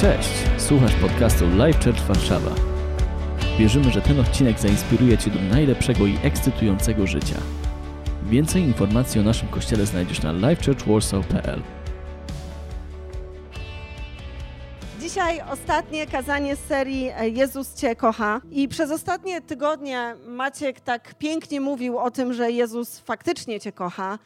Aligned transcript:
Cześć, 0.00 0.30
słuchasz 0.58 0.94
podcastu 0.94 1.44
Live 1.56 1.84
Church 1.84 2.00
Warszawa. 2.00 2.50
Wierzymy, 3.58 3.90
że 3.90 4.00
ten 4.00 4.20
odcinek 4.20 4.60
zainspiruje 4.60 5.18
Cię 5.18 5.30
do 5.30 5.40
najlepszego 5.40 6.06
i 6.06 6.18
ekscytującego 6.22 7.06
życia. 7.06 7.36
Więcej 8.22 8.62
informacji 8.62 9.20
o 9.20 9.24
naszym 9.24 9.48
kościele 9.48 9.86
znajdziesz 9.86 10.22
na 10.22 10.32
livechurchwarsaw.pl 10.32 11.62
Dzisiaj 15.00 15.40
ostatnie 15.52 16.06
kazanie 16.06 16.56
z 16.56 16.60
serii 16.60 17.10
e, 17.16 17.28
Jezus 17.28 17.74
Cię 17.74 17.96
kocha. 17.96 18.40
I 18.50 18.68
przez 18.68 18.90
ostatnie 18.90 19.40
tygodnie 19.40 20.14
Maciek 20.26 20.80
tak 20.80 21.14
pięknie 21.14 21.60
mówił 21.60 21.98
o 21.98 22.10
tym, 22.10 22.32
że 22.32 22.50
Jezus 22.50 22.98
faktycznie 22.98 23.60
Cię 23.60 23.72
kocha. 23.72 24.18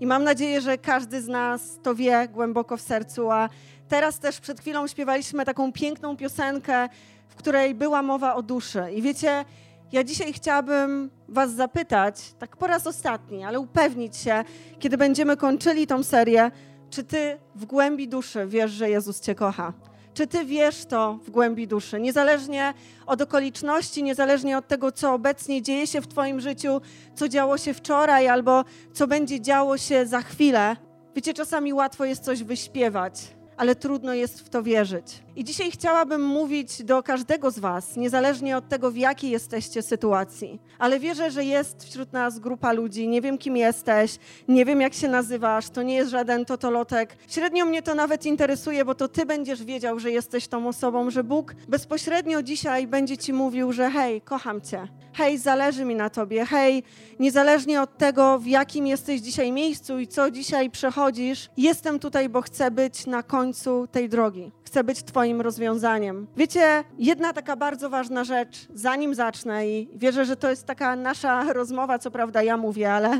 I 0.00 0.06
mam 0.06 0.24
nadzieję, 0.24 0.60
że 0.60 0.78
każdy 0.78 1.22
z 1.22 1.28
nas 1.28 1.78
to 1.82 1.94
wie 1.94 2.28
głęboko 2.32 2.76
w 2.76 2.80
sercu. 2.80 3.30
A 3.30 3.48
teraz 3.88 4.18
też 4.18 4.40
przed 4.40 4.60
chwilą 4.60 4.86
śpiewaliśmy 4.86 5.44
taką 5.44 5.72
piękną 5.72 6.16
piosenkę, 6.16 6.88
w 7.28 7.34
której 7.34 7.74
była 7.74 8.02
mowa 8.02 8.34
o 8.34 8.42
duszy. 8.42 8.82
I 8.94 9.02
wiecie, 9.02 9.44
ja 9.92 10.04
dzisiaj 10.04 10.32
chciałabym 10.32 11.10
Was 11.28 11.52
zapytać, 11.52 12.34
tak 12.38 12.56
po 12.56 12.66
raz 12.66 12.86
ostatni, 12.86 13.44
ale 13.44 13.60
upewnić 13.60 14.16
się, 14.16 14.44
kiedy 14.78 14.96
będziemy 14.96 15.36
kończyli 15.36 15.86
tą 15.86 16.02
serię, 16.02 16.50
czy 16.90 17.04
Ty 17.04 17.38
w 17.54 17.64
głębi 17.64 18.08
duszy 18.08 18.46
wiesz, 18.46 18.70
że 18.70 18.90
Jezus 18.90 19.20
Cię 19.20 19.34
kocha? 19.34 19.72
Czy 20.14 20.26
ty 20.26 20.44
wiesz 20.44 20.84
to 20.84 21.18
w 21.24 21.30
głębi 21.30 21.68
duszy? 21.68 22.00
Niezależnie 22.00 22.74
od 23.06 23.20
okoliczności, 23.20 24.02
niezależnie 24.02 24.58
od 24.58 24.68
tego, 24.68 24.92
co 24.92 25.14
obecnie 25.14 25.62
dzieje 25.62 25.86
się 25.86 26.00
w 26.00 26.06
Twoim 26.06 26.40
życiu, 26.40 26.80
co 27.14 27.28
działo 27.28 27.58
się 27.58 27.74
wczoraj 27.74 28.28
albo 28.28 28.64
co 28.92 29.06
będzie 29.06 29.40
działo 29.40 29.78
się 29.78 30.06
za 30.06 30.22
chwilę. 30.22 30.76
Wiecie, 31.14 31.34
czasami 31.34 31.72
łatwo 31.72 32.04
jest 32.04 32.24
coś 32.24 32.42
wyśpiewać, 32.42 33.35
ale 33.56 33.76
trudno 33.76 34.14
jest 34.14 34.40
w 34.40 34.48
to 34.48 34.62
wierzyć. 34.62 35.22
I 35.36 35.44
dzisiaj 35.44 35.70
chciałabym 35.70 36.22
mówić 36.26 36.82
do 36.82 37.02
każdego 37.02 37.50
z 37.50 37.58
Was, 37.58 37.96
niezależnie 37.96 38.56
od 38.56 38.68
tego, 38.68 38.90
w 38.90 38.96
jakiej 38.96 39.30
jesteście 39.30 39.82
sytuacji. 39.82 40.60
Ale 40.78 41.00
wierzę, 41.00 41.30
że 41.30 41.44
jest 41.44 41.84
wśród 41.84 42.12
nas 42.12 42.38
grupa 42.38 42.72
ludzi. 42.72 43.08
Nie 43.08 43.20
wiem, 43.20 43.38
kim 43.38 43.56
jesteś, 43.56 44.18
nie 44.48 44.64
wiem, 44.64 44.80
jak 44.80 44.94
się 44.94 45.08
nazywasz, 45.08 45.70
to 45.70 45.82
nie 45.82 45.94
jest 45.94 46.10
żaden 46.10 46.44
totolotek. 46.44 47.16
Średnio 47.28 47.64
mnie 47.64 47.82
to 47.82 47.94
nawet 47.94 48.26
interesuje, 48.26 48.84
bo 48.84 48.94
to 48.94 49.08
Ty 49.08 49.26
będziesz 49.26 49.64
wiedział, 49.64 50.00
że 50.00 50.10
jesteś 50.10 50.48
tą 50.48 50.68
osobą, 50.68 51.10
że 51.10 51.24
Bóg 51.24 51.54
bezpośrednio 51.68 52.42
dzisiaj 52.42 52.86
będzie 52.86 53.16
Ci 53.16 53.32
mówił, 53.32 53.72
że 53.72 53.90
hej, 53.90 54.20
kocham 54.20 54.60
Cię. 54.60 54.88
Hej, 55.12 55.38
zależy 55.38 55.84
mi 55.84 55.94
na 55.94 56.10
Tobie. 56.10 56.46
Hej, 56.46 56.82
niezależnie 57.18 57.82
od 57.82 57.98
tego, 57.98 58.38
w 58.38 58.46
jakim 58.46 58.86
jesteś 58.86 59.20
dzisiaj 59.20 59.52
miejscu 59.52 59.98
i 59.98 60.06
co 60.06 60.30
dzisiaj 60.30 60.70
przechodzisz, 60.70 61.48
jestem 61.56 61.98
tutaj, 61.98 62.28
bo 62.28 62.42
chcę 62.42 62.70
być 62.70 63.06
na 63.06 63.22
końcu 63.22 63.45
tej 63.92 64.08
drogi 64.08 64.52
chcę 64.76 64.84
być 64.84 65.02
Twoim 65.02 65.40
rozwiązaniem. 65.40 66.26
Wiecie, 66.36 66.84
jedna 66.98 67.32
taka 67.32 67.56
bardzo 67.56 67.90
ważna 67.90 68.24
rzecz, 68.24 68.68
zanim 68.74 69.14
zacznę, 69.14 69.68
i 69.68 69.88
wierzę, 69.94 70.24
że 70.24 70.36
to 70.36 70.50
jest 70.50 70.66
taka 70.66 70.96
nasza 70.96 71.52
rozmowa, 71.52 71.98
co 71.98 72.10
prawda 72.10 72.42
ja 72.42 72.56
mówię, 72.56 72.92
ale, 72.92 73.18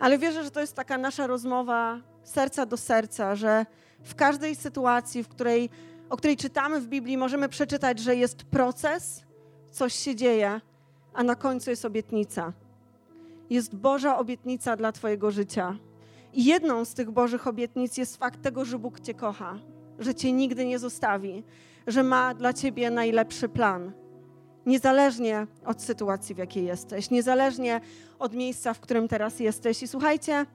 ale 0.00 0.18
wierzę, 0.18 0.44
że 0.44 0.50
to 0.50 0.60
jest 0.60 0.74
taka 0.74 0.98
nasza 0.98 1.26
rozmowa 1.26 2.00
serca 2.22 2.66
do 2.66 2.76
serca, 2.76 3.34
że 3.34 3.66
w 4.02 4.14
każdej 4.14 4.54
sytuacji, 4.54 5.22
w 5.22 5.28
której, 5.28 5.70
o 6.10 6.16
której 6.16 6.36
czytamy 6.36 6.80
w 6.80 6.86
Biblii, 6.86 7.16
możemy 7.16 7.48
przeczytać, 7.48 7.98
że 7.98 8.16
jest 8.16 8.44
proces, 8.44 9.22
coś 9.70 9.94
się 9.94 10.14
dzieje, 10.14 10.60
a 11.14 11.22
na 11.22 11.34
końcu 11.34 11.70
jest 11.70 11.84
obietnica. 11.84 12.52
Jest 13.50 13.76
Boża 13.76 14.18
obietnica 14.18 14.76
dla 14.76 14.92
Twojego 14.92 15.30
życia. 15.30 15.76
I 16.38 16.44
jedną 16.44 16.84
z 16.84 16.94
tych 16.94 17.10
Bożych 17.10 17.46
obietnic 17.46 17.96
jest 17.96 18.16
fakt 18.16 18.42
tego, 18.42 18.64
że 18.64 18.78
Bóg 18.78 19.00
Cię 19.00 19.14
kocha 19.14 19.58
że 19.98 20.14
Cię 20.14 20.32
nigdy 20.32 20.66
nie 20.66 20.78
zostawi, 20.78 21.44
że 21.86 22.02
ma 22.02 22.34
dla 22.34 22.52
Ciebie 22.52 22.90
najlepszy 22.90 23.48
plan. 23.48 23.92
Niezależnie 24.66 25.46
od 25.64 25.82
sytuacji, 25.82 26.34
w 26.34 26.38
jakiej 26.38 26.64
jesteś, 26.64 27.10
niezależnie 27.10 27.80
od 28.18 28.34
miejsca, 28.34 28.74
w 28.74 28.80
którym 28.80 29.08
teraz 29.08 29.40
jesteś. 29.40 29.82
I 29.82 29.88
słuchajcie, 29.88 30.46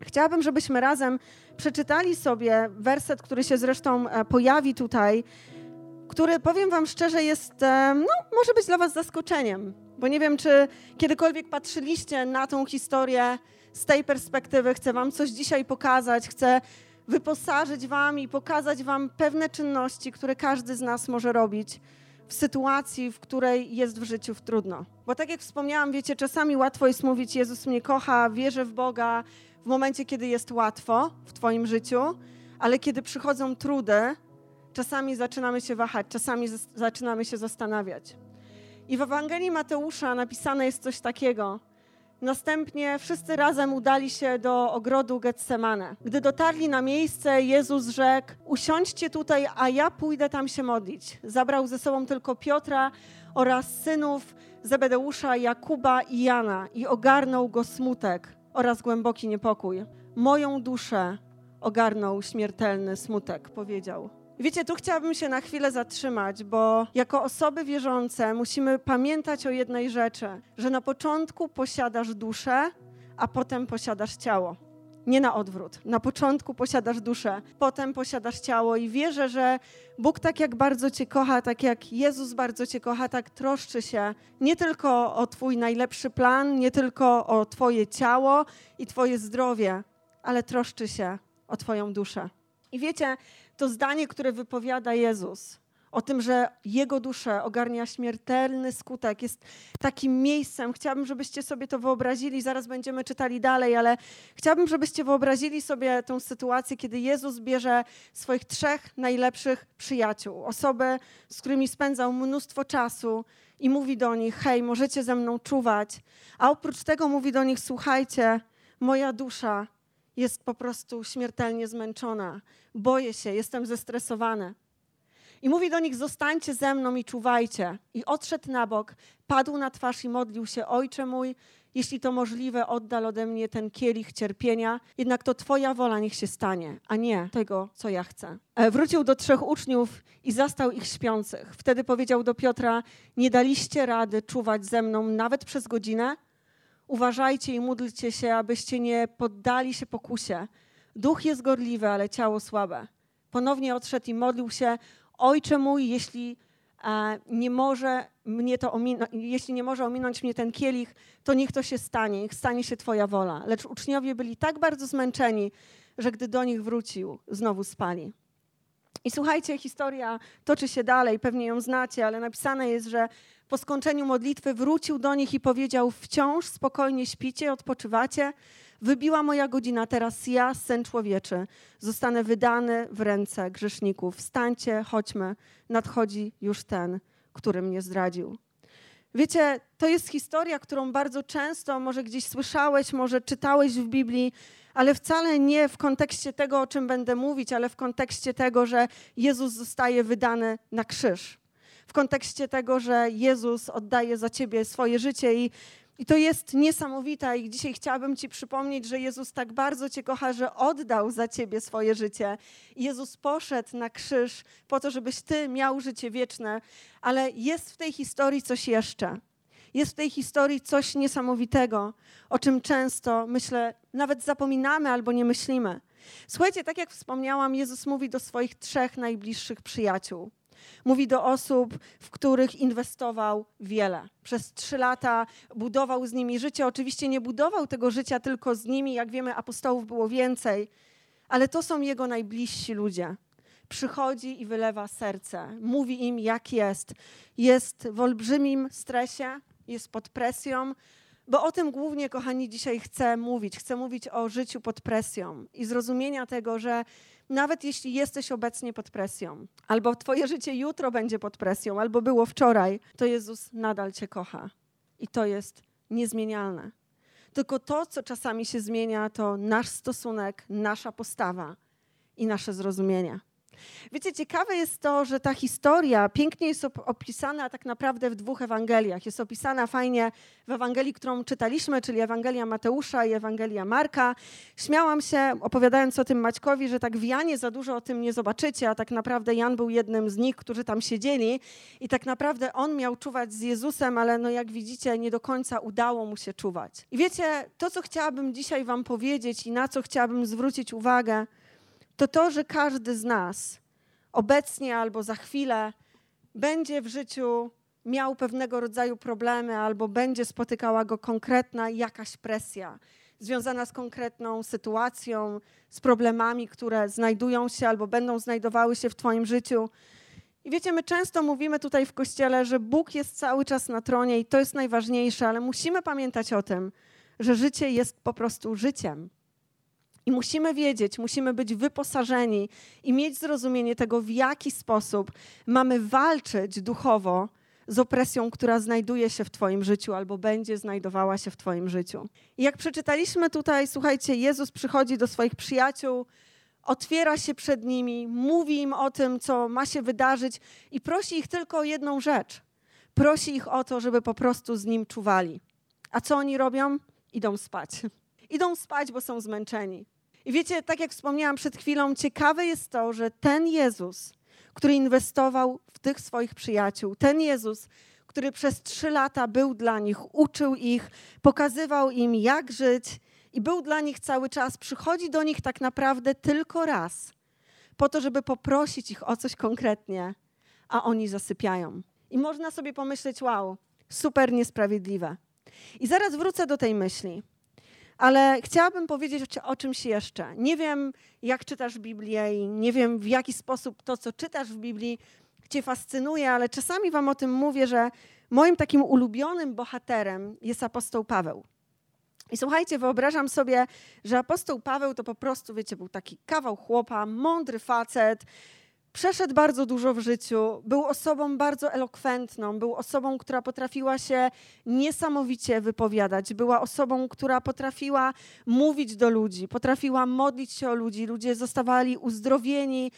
chciałabym, 0.00 0.42
żebyśmy 0.42 0.80
razem 0.80 1.18
przeczytali 1.56 2.16
sobie 2.16 2.68
werset, 2.70 3.22
który 3.22 3.44
się 3.44 3.58
zresztą 3.58 4.08
e, 4.08 4.24
pojawi 4.24 4.74
tutaj, 4.74 5.24
który, 6.08 6.40
powiem 6.40 6.70
Wam 6.70 6.86
szczerze, 6.86 7.22
jest, 7.22 7.62
e, 7.62 7.94
no, 7.94 8.36
może 8.36 8.54
być 8.54 8.66
dla 8.66 8.78
Was 8.78 8.92
zaskoczeniem, 8.92 9.74
bo 9.98 10.08
nie 10.08 10.20
wiem, 10.20 10.36
czy 10.36 10.68
kiedykolwiek 10.98 11.48
patrzyliście 11.48 12.26
na 12.26 12.46
tą 12.46 12.66
historię 12.66 13.38
z 13.78 13.84
tej 13.84 14.04
perspektywy. 14.04 14.74
Chcę 14.74 14.92
Wam 14.92 15.12
coś 15.12 15.30
dzisiaj 15.30 15.64
pokazać, 15.64 16.28
chcę 16.28 16.60
wyposażyć 17.08 17.86
Wam 17.86 18.18
i 18.18 18.28
pokazać 18.28 18.82
Wam 18.82 19.10
pewne 19.16 19.48
czynności, 19.48 20.12
które 20.12 20.36
każdy 20.36 20.76
z 20.76 20.80
nas 20.80 21.08
może 21.08 21.32
robić 21.32 21.80
w 22.28 22.34
sytuacji, 22.34 23.12
w 23.12 23.20
której 23.20 23.76
jest 23.76 24.00
w 24.00 24.02
życiu 24.02 24.34
trudno. 24.44 24.84
Bo 25.06 25.14
tak 25.14 25.28
jak 25.28 25.40
wspomniałam, 25.40 25.92
wiecie, 25.92 26.16
czasami 26.16 26.56
łatwo 26.56 26.86
jest 26.86 27.02
mówić: 27.02 27.36
Jezus 27.36 27.66
mnie 27.66 27.80
kocha, 27.80 28.30
wierzę 28.30 28.64
w 28.64 28.72
Boga 28.72 29.24
w 29.64 29.66
momencie, 29.66 30.04
kiedy 30.04 30.26
jest 30.26 30.52
łatwo 30.52 31.10
w 31.24 31.32
Twoim 31.32 31.66
życiu, 31.66 32.00
ale 32.58 32.78
kiedy 32.78 33.02
przychodzą 33.02 33.56
trudy, 33.56 34.16
czasami 34.72 35.16
zaczynamy 35.16 35.60
się 35.60 35.76
wahać, 35.76 36.06
czasami 36.08 36.48
zaczynamy 36.74 37.24
się 37.24 37.36
zastanawiać. 37.36 38.16
I 38.88 38.96
w 38.96 39.02
Ewangelii 39.02 39.50
Mateusza 39.50 40.14
napisane 40.14 40.66
jest 40.66 40.82
coś 40.82 41.00
takiego, 41.00 41.60
Następnie 42.20 42.98
wszyscy 42.98 43.36
razem 43.36 43.72
udali 43.72 44.10
się 44.10 44.38
do 44.38 44.72
ogrodu 44.72 45.20
Getsemane. 45.20 45.96
Gdy 46.04 46.20
dotarli 46.20 46.68
na 46.68 46.82
miejsce, 46.82 47.42
Jezus 47.42 47.88
rzekł: 47.88 48.32
Usiądźcie 48.44 49.10
tutaj, 49.10 49.46
a 49.56 49.68
ja 49.68 49.90
pójdę 49.90 50.28
tam 50.28 50.48
się 50.48 50.62
modlić. 50.62 51.20
Zabrał 51.24 51.66
ze 51.66 51.78
sobą 51.78 52.06
tylko 52.06 52.34
Piotra 52.34 52.90
oraz 53.34 53.82
synów 53.82 54.34
Zebedeusza, 54.62 55.36
Jakuba 55.36 56.02
i 56.02 56.22
Jana 56.22 56.68
i 56.74 56.86
ogarnął 56.86 57.48
go 57.48 57.64
smutek 57.64 58.28
oraz 58.52 58.82
głęboki 58.82 59.28
niepokój. 59.28 59.84
Moją 60.16 60.62
duszę 60.62 61.18
ogarnął 61.60 62.22
śmiertelny 62.22 62.96
smutek, 62.96 63.48
powiedział. 63.48 64.10
Wiecie, 64.40 64.64
tu 64.64 64.74
chciałabym 64.74 65.14
się 65.14 65.28
na 65.28 65.40
chwilę 65.40 65.72
zatrzymać, 65.72 66.44
bo 66.44 66.86
jako 66.94 67.22
osoby 67.22 67.64
wierzące 67.64 68.34
musimy 68.34 68.78
pamiętać 68.78 69.46
o 69.46 69.50
jednej 69.50 69.90
rzeczy, 69.90 70.28
że 70.58 70.70
na 70.70 70.80
początku 70.80 71.48
posiadasz 71.48 72.14
duszę, 72.14 72.70
a 73.16 73.28
potem 73.28 73.66
posiadasz 73.66 74.16
ciało. 74.16 74.56
Nie 75.06 75.20
na 75.20 75.34
odwrót. 75.34 75.80
Na 75.84 76.00
początku 76.00 76.54
posiadasz 76.54 77.00
duszę, 77.00 77.42
potem 77.58 77.92
posiadasz 77.92 78.40
ciało 78.40 78.76
i 78.76 78.88
wierzę, 78.88 79.28
że 79.28 79.58
Bóg 79.98 80.20
tak 80.20 80.40
jak 80.40 80.56
bardzo 80.56 80.90
Cię 80.90 81.06
kocha, 81.06 81.42
tak 81.42 81.62
jak 81.62 81.92
Jezus 81.92 82.34
bardzo 82.34 82.66
Cię 82.66 82.80
kocha, 82.80 83.08
tak 83.08 83.30
troszczy 83.30 83.82
się 83.82 84.14
nie 84.40 84.56
tylko 84.56 85.14
o 85.14 85.26
Twój 85.26 85.56
najlepszy 85.56 86.10
plan, 86.10 86.58
nie 86.58 86.70
tylko 86.70 87.26
o 87.26 87.46
Twoje 87.46 87.86
ciało 87.86 88.44
i 88.78 88.86
Twoje 88.86 89.18
zdrowie, 89.18 89.82
ale 90.22 90.42
troszczy 90.42 90.88
się 90.88 91.18
o 91.48 91.56
Twoją 91.56 91.92
duszę. 91.92 92.28
I 92.72 92.78
wiecie, 92.78 93.16
to 93.58 93.68
zdanie, 93.68 94.08
które 94.08 94.32
wypowiada 94.32 94.94
Jezus 94.94 95.58
o 95.92 96.02
tym, 96.02 96.20
że 96.20 96.48
Jego 96.64 97.00
duszę 97.00 97.42
ogarnia 97.42 97.86
śmiertelny 97.86 98.72
skutek, 98.72 99.22
jest 99.22 99.44
takim 99.80 100.22
miejscem. 100.22 100.72
Chciałabym, 100.72 101.06
żebyście 101.06 101.42
sobie 101.42 101.68
to 101.68 101.78
wyobrazili. 101.78 102.42
Zaraz 102.42 102.66
będziemy 102.66 103.04
czytali 103.04 103.40
dalej, 103.40 103.76
ale 103.76 103.96
chciałabym, 104.34 104.68
żebyście 104.68 105.04
wyobrazili 105.04 105.62
sobie 105.62 106.02
tę 106.02 106.20
sytuację, 106.20 106.76
kiedy 106.76 106.98
Jezus 106.98 107.40
bierze 107.40 107.84
swoich 108.12 108.44
trzech 108.44 108.96
najlepszych 108.96 109.66
przyjaciół, 109.78 110.44
osoby, 110.44 110.98
z 111.28 111.40
którymi 111.40 111.68
spędzał 111.68 112.12
mnóstwo 112.12 112.64
czasu 112.64 113.24
i 113.60 113.70
mówi 113.70 113.96
do 113.96 114.14
nich: 114.14 114.34
Hej, 114.34 114.62
możecie 114.62 115.02
ze 115.02 115.14
mną 115.14 115.38
czuwać. 115.38 116.00
A 116.38 116.50
oprócz 116.50 116.84
tego 116.84 117.08
mówi 117.08 117.32
do 117.32 117.44
nich: 117.44 117.60
Słuchajcie, 117.60 118.40
moja 118.80 119.12
dusza 119.12 119.66
jest 120.18 120.44
po 120.44 120.54
prostu 120.54 121.04
śmiertelnie 121.04 121.68
zmęczona. 121.68 122.40
Boję 122.74 123.12
się, 123.12 123.34
jestem 123.34 123.66
zestresowana. 123.66 124.54
I 125.42 125.48
mówi 125.48 125.70
do 125.70 125.78
nich: 125.78 125.96
Zostańcie 125.96 126.54
ze 126.54 126.74
mną 126.74 126.94
i 126.94 127.04
czuwajcie. 127.04 127.78
I 127.94 128.04
odszedł 128.04 128.52
na 128.52 128.66
bok, 128.66 128.94
padł 129.26 129.58
na 129.58 129.70
twarz 129.70 130.04
i 130.04 130.08
modlił 130.08 130.46
się: 130.46 130.66
Ojcze 130.66 131.06
mój, 131.06 131.34
jeśli 131.74 132.00
to 132.00 132.12
możliwe, 132.12 132.66
oddal 132.66 133.06
ode 133.06 133.26
mnie 133.26 133.48
ten 133.48 133.70
kielich 133.70 134.12
cierpienia, 134.12 134.80
jednak 134.98 135.22
to 135.22 135.34
Twoja 135.34 135.74
wola 135.74 135.98
niech 135.98 136.14
się 136.14 136.26
stanie, 136.26 136.80
a 136.88 136.96
nie 136.96 137.28
tego, 137.32 137.68
co 137.74 137.88
ja 137.88 138.04
chcę. 138.04 138.38
E, 138.54 138.70
wrócił 138.70 139.04
do 139.04 139.16
trzech 139.16 139.48
uczniów 139.48 140.04
i 140.24 140.32
zastał 140.32 140.70
ich 140.70 140.86
śpiących. 140.86 141.54
Wtedy 141.58 141.84
powiedział 141.84 142.22
do 142.22 142.34
Piotra: 142.34 142.82
Nie 143.16 143.30
daliście 143.30 143.86
rady 143.86 144.22
czuwać 144.22 144.66
ze 144.66 144.82
mną 144.82 145.02
nawet 145.02 145.44
przez 145.44 145.68
godzinę? 145.68 146.16
Uważajcie 146.88 147.54
i 147.54 147.60
módlcie 147.60 148.12
się, 148.12 148.34
abyście 148.34 148.80
nie 148.80 149.08
poddali 149.16 149.74
się 149.74 149.86
pokusie. 149.86 150.46
Duch 150.96 151.24
jest 151.24 151.42
gorliwy, 151.42 151.88
ale 151.88 152.08
ciało 152.08 152.40
słabe. 152.40 152.86
Ponownie 153.30 153.74
odszedł 153.74 154.06
i 154.10 154.14
modlił 154.14 154.50
się: 154.50 154.78
Ojcze 155.18 155.58
mój, 155.58 155.88
jeśli 155.88 156.36
e, 156.84 157.18
nie 157.26 157.50
może 157.50 158.06
mnie 158.24 158.58
to 158.58 158.80
jeśli 159.12 159.54
nie 159.54 159.62
może 159.62 159.84
ominąć 159.84 160.22
mnie 160.22 160.34
ten 160.34 160.52
kielich, 160.52 160.94
to 161.24 161.34
niech 161.34 161.52
to 161.52 161.62
się 161.62 161.78
stanie, 161.78 162.22
niech 162.22 162.34
stanie 162.34 162.64
się 162.64 162.76
Twoja 162.76 163.06
wola. 163.06 163.42
Lecz 163.46 163.66
uczniowie 163.66 164.14
byli 164.14 164.36
tak 164.36 164.58
bardzo 164.58 164.86
zmęczeni, 164.86 165.52
że 165.98 166.12
gdy 166.12 166.28
do 166.28 166.44
nich 166.44 166.62
wrócił, 166.62 167.18
znowu 167.28 167.64
spali. 167.64 168.12
I 169.04 169.10
słuchajcie, 169.10 169.58
historia 169.58 170.18
toczy 170.44 170.68
się 170.68 170.84
dalej, 170.84 171.18
pewnie 171.18 171.46
ją 171.46 171.60
znacie, 171.60 172.06
ale 172.06 172.20
napisane 172.20 172.68
jest, 172.68 172.86
że 172.86 173.08
po 173.48 173.58
skończeniu 173.58 174.06
modlitwy 174.06 174.54
wrócił 174.54 174.98
do 174.98 175.14
nich 175.14 175.34
i 175.34 175.40
powiedział: 175.40 175.90
Wciąż 175.90 176.46
spokojnie 176.46 177.06
śpicie, 177.06 177.52
odpoczywacie. 177.52 178.32
Wybiła 178.82 179.22
moja 179.22 179.48
godzina, 179.48 179.86
teraz 179.86 180.26
ja, 180.26 180.54
syn 180.54 180.84
człowieczy, 180.84 181.46
zostanę 181.78 182.24
wydany 182.24 182.88
w 182.90 183.00
ręce 183.00 183.50
grzeszników. 183.50 184.16
Wstańcie, 184.16 184.82
chodźmy, 184.82 185.36
nadchodzi 185.68 186.32
już 186.40 186.64
ten, 186.64 187.00
który 187.32 187.62
mnie 187.62 187.82
zdradził. 187.82 188.38
Wiecie, 189.14 189.60
to 189.78 189.86
jest 189.86 190.08
historia, 190.08 190.58
którą 190.58 190.92
bardzo 190.92 191.22
często 191.22 191.80
może 191.80 192.04
gdzieś 192.04 192.26
słyszałeś, 192.26 192.92
może 192.92 193.20
czytałeś 193.20 193.72
w 193.72 193.88
Biblii, 193.88 194.32
ale 194.74 194.94
wcale 194.94 195.38
nie 195.38 195.68
w 195.68 195.76
kontekście 195.76 196.32
tego, 196.32 196.60
o 196.60 196.66
czym 196.66 196.86
będę 196.86 197.16
mówić, 197.16 197.52
ale 197.52 197.68
w 197.68 197.76
kontekście 197.76 198.34
tego, 198.34 198.66
że 198.66 198.88
Jezus 199.16 199.52
zostaje 199.52 200.04
wydany 200.04 200.58
na 200.72 200.84
krzyż. 200.84 201.38
W 201.88 201.92
kontekście 201.92 202.48
tego, 202.48 202.80
że 202.80 203.08
Jezus 203.10 203.68
oddaje 203.68 204.16
za 204.16 204.30
ciebie 204.30 204.64
swoje 204.64 204.98
życie 204.98 205.34
i 205.34 205.50
i 206.00 206.06
to 206.06 206.16
jest 206.16 206.54
niesamowite 206.54 207.38
i 207.38 207.50
dzisiaj 207.50 207.74
chciałabym 207.74 208.16
Ci 208.16 208.28
przypomnieć, 208.28 208.84
że 208.84 209.00
Jezus 209.00 209.32
tak 209.32 209.52
bardzo 209.52 209.90
Cię 209.90 210.02
kocha, 210.02 210.32
że 210.32 210.54
oddał 210.54 211.10
za 211.10 211.28
Ciebie 211.28 211.60
swoje 211.60 211.94
życie. 211.94 212.38
Jezus 212.76 213.16
poszedł 213.16 213.76
na 213.76 213.90
krzyż 213.90 214.42
po 214.68 214.80
to, 214.80 214.90
żebyś 214.90 215.22
Ty 215.22 215.48
miał 215.48 215.80
życie 215.80 216.10
wieczne, 216.10 216.60
ale 217.00 217.30
jest 217.30 217.72
w 217.72 217.76
tej 217.76 217.92
historii 217.92 218.42
coś 218.42 218.68
jeszcze. 218.68 219.18
Jest 219.74 219.92
w 219.92 219.94
tej 219.94 220.10
historii 220.10 220.60
coś 220.60 220.94
niesamowitego, 220.94 221.94
o 222.30 222.38
czym 222.38 222.60
często, 222.60 223.26
myślę, 223.26 223.74
nawet 223.92 224.22
zapominamy 224.22 224.90
albo 224.90 225.12
nie 225.12 225.24
myślimy. 225.24 225.80
Słuchajcie, 226.28 226.64
tak 226.64 226.78
jak 226.78 226.90
wspomniałam, 226.90 227.54
Jezus 227.54 227.86
mówi 227.86 228.10
do 228.10 228.20
swoich 228.20 228.54
trzech 228.54 228.96
najbliższych 228.96 229.62
przyjaciół. 229.62 230.30
Mówi 230.84 231.06
do 231.06 231.24
osób, 231.24 231.78
w 232.00 232.10
których 232.10 232.56
inwestował 232.56 233.44
wiele. 233.60 234.08
Przez 234.22 234.52
trzy 234.52 234.78
lata 234.78 235.26
budował 235.56 236.06
z 236.06 236.12
nimi 236.12 236.38
życie. 236.38 236.66
Oczywiście 236.66 237.08
nie 237.08 237.20
budował 237.20 237.66
tego 237.66 237.90
życia 237.90 238.20
tylko 238.20 238.54
z 238.54 238.64
nimi, 238.64 238.94
jak 238.94 239.10
wiemy, 239.10 239.34
apostołów 239.34 239.86
było 239.86 240.08
więcej, 240.08 240.68
ale 241.28 241.48
to 241.48 241.62
są 241.62 241.80
jego 241.80 242.06
najbliżsi 242.06 242.74
ludzie. 242.74 243.16
Przychodzi 243.68 244.42
i 244.42 244.46
wylewa 244.46 244.88
serce, 244.88 245.48
mówi 245.60 246.04
im, 246.04 246.18
jak 246.18 246.52
jest. 246.52 246.94
Jest 247.38 247.88
w 247.90 248.00
olbrzymim 248.00 248.68
stresie, 248.70 249.40
jest 249.68 249.88
pod 249.88 250.08
presją, 250.08 250.74
bo 251.28 251.44
o 251.44 251.52
tym 251.52 251.70
głównie, 251.70 252.08
kochani, 252.08 252.48
dzisiaj 252.48 252.80
chcę 252.80 253.16
mówić. 253.16 253.58
Chcę 253.58 253.76
mówić 253.76 254.08
o 254.08 254.28
życiu 254.28 254.60
pod 254.60 254.80
presją 254.80 255.46
i 255.54 255.64
zrozumienia 255.64 256.26
tego, 256.26 256.58
że 256.58 256.84
nawet 257.28 257.64
jeśli 257.64 257.94
jesteś 257.94 258.32
obecnie 258.32 258.72
pod 258.72 258.90
presją, 258.90 259.46
albo 259.66 259.94
Twoje 259.96 260.26
życie 260.26 260.54
jutro 260.54 260.90
będzie 260.90 261.18
pod 261.18 261.36
presją, 261.36 261.80
albo 261.80 262.02
było 262.02 262.26
wczoraj, 262.26 262.80
to 262.96 263.04
Jezus 263.04 263.52
nadal 263.52 263.92
Cię 263.92 264.08
kocha. 264.08 264.50
I 264.98 265.08
to 265.08 265.26
jest 265.26 265.62
niezmienialne. 265.90 266.70
Tylko 267.32 267.58
to, 267.58 267.86
co 267.86 268.02
czasami 268.02 268.46
się 268.46 268.60
zmienia, 268.60 269.10
to 269.10 269.36
nasz 269.36 269.68
stosunek, 269.68 270.44
nasza 270.48 270.92
postawa 270.92 271.56
i 272.16 272.26
nasze 272.26 272.52
zrozumienie. 272.52 273.20
Wiecie, 273.92 274.12
ciekawe 274.12 274.56
jest 274.56 274.80
to, 274.80 275.04
że 275.04 275.20
ta 275.20 275.34
historia 275.34 276.08
pięknie 276.08 276.46
jest 276.46 276.66
opisana 276.86 277.50
tak 277.50 277.64
naprawdę 277.64 278.10
w 278.10 278.14
dwóch 278.14 278.42
Ewangeliach. 278.42 279.06
Jest 279.06 279.20
opisana 279.20 279.66
fajnie 279.66 280.12
w 280.48 280.50
Ewangelii, 280.50 280.92
którą 280.92 281.24
czytaliśmy, 281.24 281.80
czyli 281.80 282.00
Ewangelia 282.00 282.46
Mateusza 282.46 283.04
i 283.04 283.12
Ewangelia 283.12 283.64
Marka. 283.64 284.14
Śmiałam 284.56 285.00
się, 285.00 285.32
opowiadając 285.40 285.98
o 285.98 286.04
tym 286.04 286.20
Maćkowi, 286.20 286.68
że 286.68 286.80
tak 286.80 286.96
w 286.96 287.02
Janie 287.02 287.38
za 287.38 287.50
dużo 287.50 287.76
o 287.76 287.80
tym 287.80 288.00
nie 288.00 288.12
zobaczycie, 288.12 288.70
a 288.70 288.74
tak 288.74 288.90
naprawdę 288.90 289.34
Jan 289.34 289.56
był 289.56 289.70
jednym 289.70 290.10
z 290.10 290.16
nich, 290.16 290.36
którzy 290.36 290.64
tam 290.64 290.80
siedzieli 290.80 291.40
i 291.80 291.88
tak 291.88 292.06
naprawdę 292.06 292.52
on 292.52 292.76
miał 292.76 292.96
czuwać 292.96 293.32
z 293.32 293.40
Jezusem, 293.40 293.98
ale 293.98 294.18
no 294.18 294.30
jak 294.30 294.52
widzicie, 294.52 294.98
nie 294.98 295.10
do 295.10 295.20
końca 295.20 295.58
udało 295.58 296.06
mu 296.06 296.16
się 296.16 296.34
czuwać. 296.34 296.86
I 296.90 296.98
wiecie, 296.98 297.50
to 297.58 297.70
co 297.70 297.82
chciałabym 297.82 298.34
dzisiaj 298.34 298.64
wam 298.64 298.84
powiedzieć 298.84 299.46
i 299.46 299.50
na 299.50 299.68
co 299.68 299.82
chciałabym 299.82 300.26
zwrócić 300.26 300.72
uwagę, 300.72 301.26
to 301.98 302.08
to, 302.08 302.30
że 302.30 302.44
każdy 302.44 302.96
z 302.96 303.04
nas 303.04 303.58
obecnie 304.12 304.76
albo 304.76 305.02
za 305.02 305.14
chwilę 305.14 305.72
będzie 306.34 306.82
w 306.82 306.86
życiu 306.86 307.50
miał 307.84 308.16
pewnego 308.16 308.60
rodzaju 308.60 308.96
problemy 308.96 309.56
albo 309.56 309.88
będzie 309.88 310.24
spotykała 310.24 310.84
go 310.84 310.98
konkretna 310.98 311.70
jakaś 311.70 312.16
presja 312.16 312.78
związana 313.20 313.66
z 313.66 313.72
konkretną 313.72 314.42
sytuacją, 314.42 315.40
z 315.68 315.80
problemami, 315.80 316.48
które 316.48 316.88
znajdują 316.88 317.48
się 317.48 317.68
albo 317.68 317.86
będą 317.86 318.18
znajdowały 318.18 318.76
się 318.76 318.90
w 318.90 318.94
Twoim 318.94 319.26
życiu. 319.26 319.70
I 320.44 320.50
wiecie, 320.50 320.72
my 320.72 320.82
często 320.82 321.22
mówimy 321.22 321.58
tutaj 321.58 321.86
w 321.86 321.92
kościele, 321.92 322.44
że 322.44 322.60
Bóg 322.60 322.94
jest 322.94 323.18
cały 323.18 323.44
czas 323.44 323.68
na 323.68 323.82
tronie 323.82 324.18
i 324.18 324.24
to 324.24 324.38
jest 324.38 324.54
najważniejsze, 324.54 325.28
ale 325.28 325.40
musimy 325.40 325.82
pamiętać 325.82 326.32
o 326.32 326.42
tym, 326.42 326.72
że 327.20 327.34
życie 327.34 327.70
jest 327.70 328.00
po 328.00 328.14
prostu 328.14 328.56
życiem. 328.56 329.08
I 330.08 330.10
musimy 330.10 330.54
wiedzieć, 330.54 330.98
musimy 330.98 331.34
być 331.34 331.54
wyposażeni 331.54 332.48
i 332.84 332.92
mieć 332.92 333.18
zrozumienie 333.18 333.76
tego, 333.76 334.00
w 334.00 334.10
jaki 334.10 334.50
sposób 334.50 335.12
mamy 335.46 335.80
walczyć 335.80 336.60
duchowo 336.62 337.28
z 337.66 337.78
opresją, 337.78 338.30
która 338.30 338.60
znajduje 338.60 339.10
się 339.10 339.24
w 339.24 339.30
Twoim 339.30 339.64
życiu 339.64 339.94
albo 339.94 340.18
będzie 340.18 340.58
znajdowała 340.58 341.18
się 341.18 341.30
w 341.30 341.36
Twoim 341.36 341.68
życiu. 341.68 342.08
I 342.38 342.42
jak 342.42 342.56
przeczytaliśmy 342.56 343.30
tutaj, 343.30 343.66
słuchajcie, 343.66 344.14
Jezus 344.14 344.50
przychodzi 344.50 344.98
do 344.98 345.06
swoich 345.06 345.34
przyjaciół, 345.34 346.06
otwiera 346.62 347.16
się 347.16 347.34
przed 347.34 347.64
nimi, 347.64 348.06
mówi 348.06 348.62
im 348.62 348.72
o 348.72 348.90
tym, 348.90 349.20
co 349.20 349.48
ma 349.48 349.66
się 349.66 349.82
wydarzyć 349.82 350.40
i 350.70 350.80
prosi 350.80 351.18
ich 351.18 351.28
tylko 351.28 351.58
o 351.58 351.64
jedną 351.64 352.00
rzecz. 352.00 352.42
Prosi 352.94 353.36
ich 353.36 353.48
o 353.48 353.64
to, 353.64 353.80
żeby 353.80 354.02
po 354.02 354.14
prostu 354.14 354.56
z 354.56 354.64
nim 354.64 354.86
czuwali. 354.86 355.40
A 355.90 356.00
co 356.00 356.16
oni 356.16 356.38
robią? 356.38 356.78
Idą 357.12 357.36
spać. 357.36 357.70
Idą 358.30 358.56
spać, 358.56 358.92
bo 358.92 359.00
są 359.00 359.20
zmęczeni. 359.20 359.86
I 360.28 360.32
wiecie, 360.32 360.62
tak 360.62 360.80
jak 360.80 360.90
wspomniałam 360.90 361.36
przed 361.36 361.56
chwilą, 361.56 361.94
ciekawe 361.94 362.46
jest 362.46 362.70
to, 362.70 362.92
że 362.92 363.10
ten 363.10 363.46
Jezus, 363.46 364.12
który 364.54 364.74
inwestował 364.74 365.60
w 365.72 365.78
tych 365.78 366.00
swoich 366.00 366.34
przyjaciół, 366.34 366.96
ten 366.96 367.20
Jezus, 367.20 367.68
który 368.06 368.32
przez 368.32 368.62
trzy 368.62 368.90
lata 368.90 369.28
był 369.28 369.54
dla 369.54 369.78
nich, 369.78 370.14
uczył 370.14 370.54
ich, 370.54 370.90
pokazywał 371.22 371.90
im, 371.90 372.14
jak 372.14 372.52
żyć 372.52 373.00
i 373.32 373.40
był 373.40 373.62
dla 373.62 373.80
nich 373.80 374.00
cały 374.00 374.28
czas, 374.28 374.56
przychodzi 374.56 375.10
do 375.10 375.22
nich 375.22 375.40
tak 375.40 375.60
naprawdę 375.60 376.14
tylko 376.14 376.66
raz, 376.66 377.12
po 377.76 377.88
to, 377.88 378.00
żeby 378.00 378.22
poprosić 378.22 378.90
ich 378.90 379.08
o 379.08 379.16
coś 379.16 379.36
konkretnie, 379.36 380.14
a 380.68 380.84
oni 380.84 381.08
zasypiają. 381.08 381.82
I 382.10 382.18
można 382.18 382.50
sobie 382.50 382.72
pomyśleć, 382.72 383.22
wow, 383.22 383.56
super 383.88 384.32
niesprawiedliwe. 384.32 385.16
I 385.80 385.86
zaraz 385.86 386.16
wrócę 386.16 386.46
do 386.46 386.56
tej 386.56 386.74
myśli. 386.74 387.22
Ale 387.98 388.38
chciałabym 388.44 388.86
powiedzieć 388.86 389.38
o 389.38 389.56
czymś 389.56 389.86
jeszcze. 389.86 390.36
Nie 390.36 390.56
wiem, 390.56 390.92
jak 391.22 391.44
czytasz 391.44 391.78
Biblię 391.78 392.34
i 392.34 392.48
nie 392.48 392.72
wiem, 392.72 392.98
w 392.98 393.06
jaki 393.06 393.32
sposób 393.32 393.82
to, 393.82 393.96
co 393.96 394.12
czytasz 394.12 394.48
w 394.48 394.56
Biblii, 394.56 394.98
cię 395.50 395.62
fascynuje, 395.62 396.30
ale 396.30 396.48
czasami 396.48 396.90
wam 396.90 397.08
o 397.08 397.14
tym 397.14 397.32
mówię, 397.32 397.66
że 397.66 397.90
moim 398.30 398.56
takim 398.56 398.82
ulubionym 398.82 399.54
bohaterem 399.54 400.36
jest 400.42 400.62
apostoł 400.62 401.04
Paweł. 401.04 401.44
I 402.30 402.36
słuchajcie, 402.36 402.78
wyobrażam 402.78 403.28
sobie, 403.28 403.66
że 404.04 404.18
apostoł 404.18 404.60
Paweł 404.60 404.94
to 404.94 405.04
po 405.04 405.14
prostu, 405.14 405.54
wiecie, 405.54 405.76
był 405.76 405.88
taki 405.88 406.18
kawał 406.26 406.56
chłopa, 406.56 407.06
mądry 407.06 407.58
facet, 407.58 408.24
Przeszedł 408.98 409.34
bardzo 409.34 409.66
dużo 409.66 409.94
w 409.94 409.98
życiu, 409.98 410.62
był 410.64 410.84
osobą 410.84 411.36
bardzo 411.36 411.72
elokwentną, 411.72 412.58
był 412.58 412.74
osobą, 412.74 413.18
która 413.18 413.42
potrafiła 413.42 413.98
się 413.98 414.30
niesamowicie 414.66 415.60
wypowiadać, 415.60 416.34
była 416.34 416.60
osobą, 416.60 417.08
która 417.08 417.40
potrafiła 417.40 418.12
mówić 418.46 418.96
do 418.96 419.10
ludzi, 419.10 419.48
potrafiła 419.48 420.06
modlić 420.06 420.52
się 420.52 420.70
o 420.70 420.74
ludzi, 420.74 421.06
ludzie 421.06 421.34
zostawali 421.34 421.96
uzdrowieni, 421.96 422.92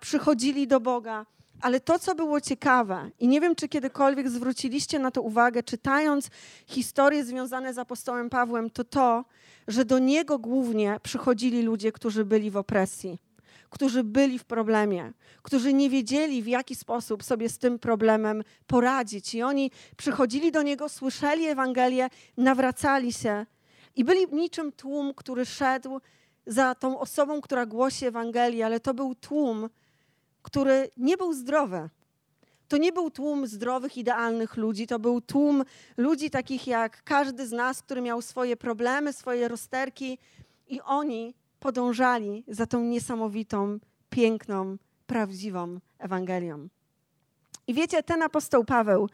przychodzili 0.00 0.66
do 0.66 0.80
Boga. 0.80 1.26
Ale 1.60 1.80
to, 1.80 1.98
co 1.98 2.14
było 2.14 2.40
ciekawe, 2.40 3.10
i 3.18 3.28
nie 3.28 3.40
wiem, 3.40 3.54
czy 3.54 3.68
kiedykolwiek 3.68 4.30
zwróciliście 4.30 4.98
na 4.98 5.10
to 5.10 5.22
uwagę, 5.22 5.62
czytając 5.62 6.30
historie 6.66 7.24
związane 7.24 7.74
z 7.74 7.78
apostołem 7.78 8.30
Pawłem, 8.30 8.70
to 8.70 8.84
to, 8.84 9.24
że 9.68 9.84
do 9.84 9.98
niego 9.98 10.38
głównie 10.38 11.00
przychodzili 11.02 11.62
ludzie, 11.62 11.92
którzy 11.92 12.24
byli 12.24 12.50
w 12.50 12.56
opresji 12.56 13.27
którzy 13.70 14.04
byli 14.04 14.38
w 14.38 14.44
problemie, 14.44 15.12
którzy 15.42 15.72
nie 15.72 15.90
wiedzieli, 15.90 16.42
w 16.42 16.46
jaki 16.46 16.74
sposób 16.74 17.24
sobie 17.24 17.48
z 17.48 17.58
tym 17.58 17.78
problemem 17.78 18.42
poradzić. 18.66 19.34
I 19.34 19.42
oni 19.42 19.70
przychodzili 19.96 20.52
do 20.52 20.62
niego, 20.62 20.88
słyszeli 20.88 21.46
Ewangelię, 21.46 22.08
nawracali 22.36 23.12
się 23.12 23.46
i 23.96 24.04
byli 24.04 24.26
niczym 24.32 24.72
tłum, 24.72 25.14
który 25.14 25.46
szedł 25.46 26.00
za 26.46 26.74
tą 26.74 26.98
osobą, 26.98 27.40
która 27.40 27.66
głosi 27.66 28.06
Ewangelię, 28.06 28.66
ale 28.66 28.80
to 28.80 28.94
był 28.94 29.14
tłum, 29.14 29.68
który 30.42 30.90
nie 30.96 31.16
był 31.16 31.32
zdrowy. 31.32 31.88
To 32.68 32.76
nie 32.76 32.92
był 32.92 33.10
tłum 33.10 33.46
zdrowych, 33.46 33.96
idealnych 33.96 34.56
ludzi, 34.56 34.86
to 34.86 34.98
był 34.98 35.20
tłum 35.20 35.64
ludzi 35.96 36.30
takich 36.30 36.66
jak 36.66 37.02
każdy 37.04 37.46
z 37.46 37.52
nas, 37.52 37.82
który 37.82 38.00
miał 38.00 38.22
swoje 38.22 38.56
problemy, 38.56 39.12
swoje 39.12 39.48
rozterki, 39.48 40.18
i 40.68 40.80
oni 40.80 41.34
podążali 41.60 42.44
za 42.48 42.66
tą 42.66 42.80
niesamowitą, 42.80 43.78
piękną, 44.10 44.76
prawdziwą 45.06 45.78
Ewangelią. 45.98 46.68
I 47.66 47.74
wiecie, 47.74 48.02
ten 48.02 48.22
apostoł 48.22 48.64
Paweł, 48.64 49.08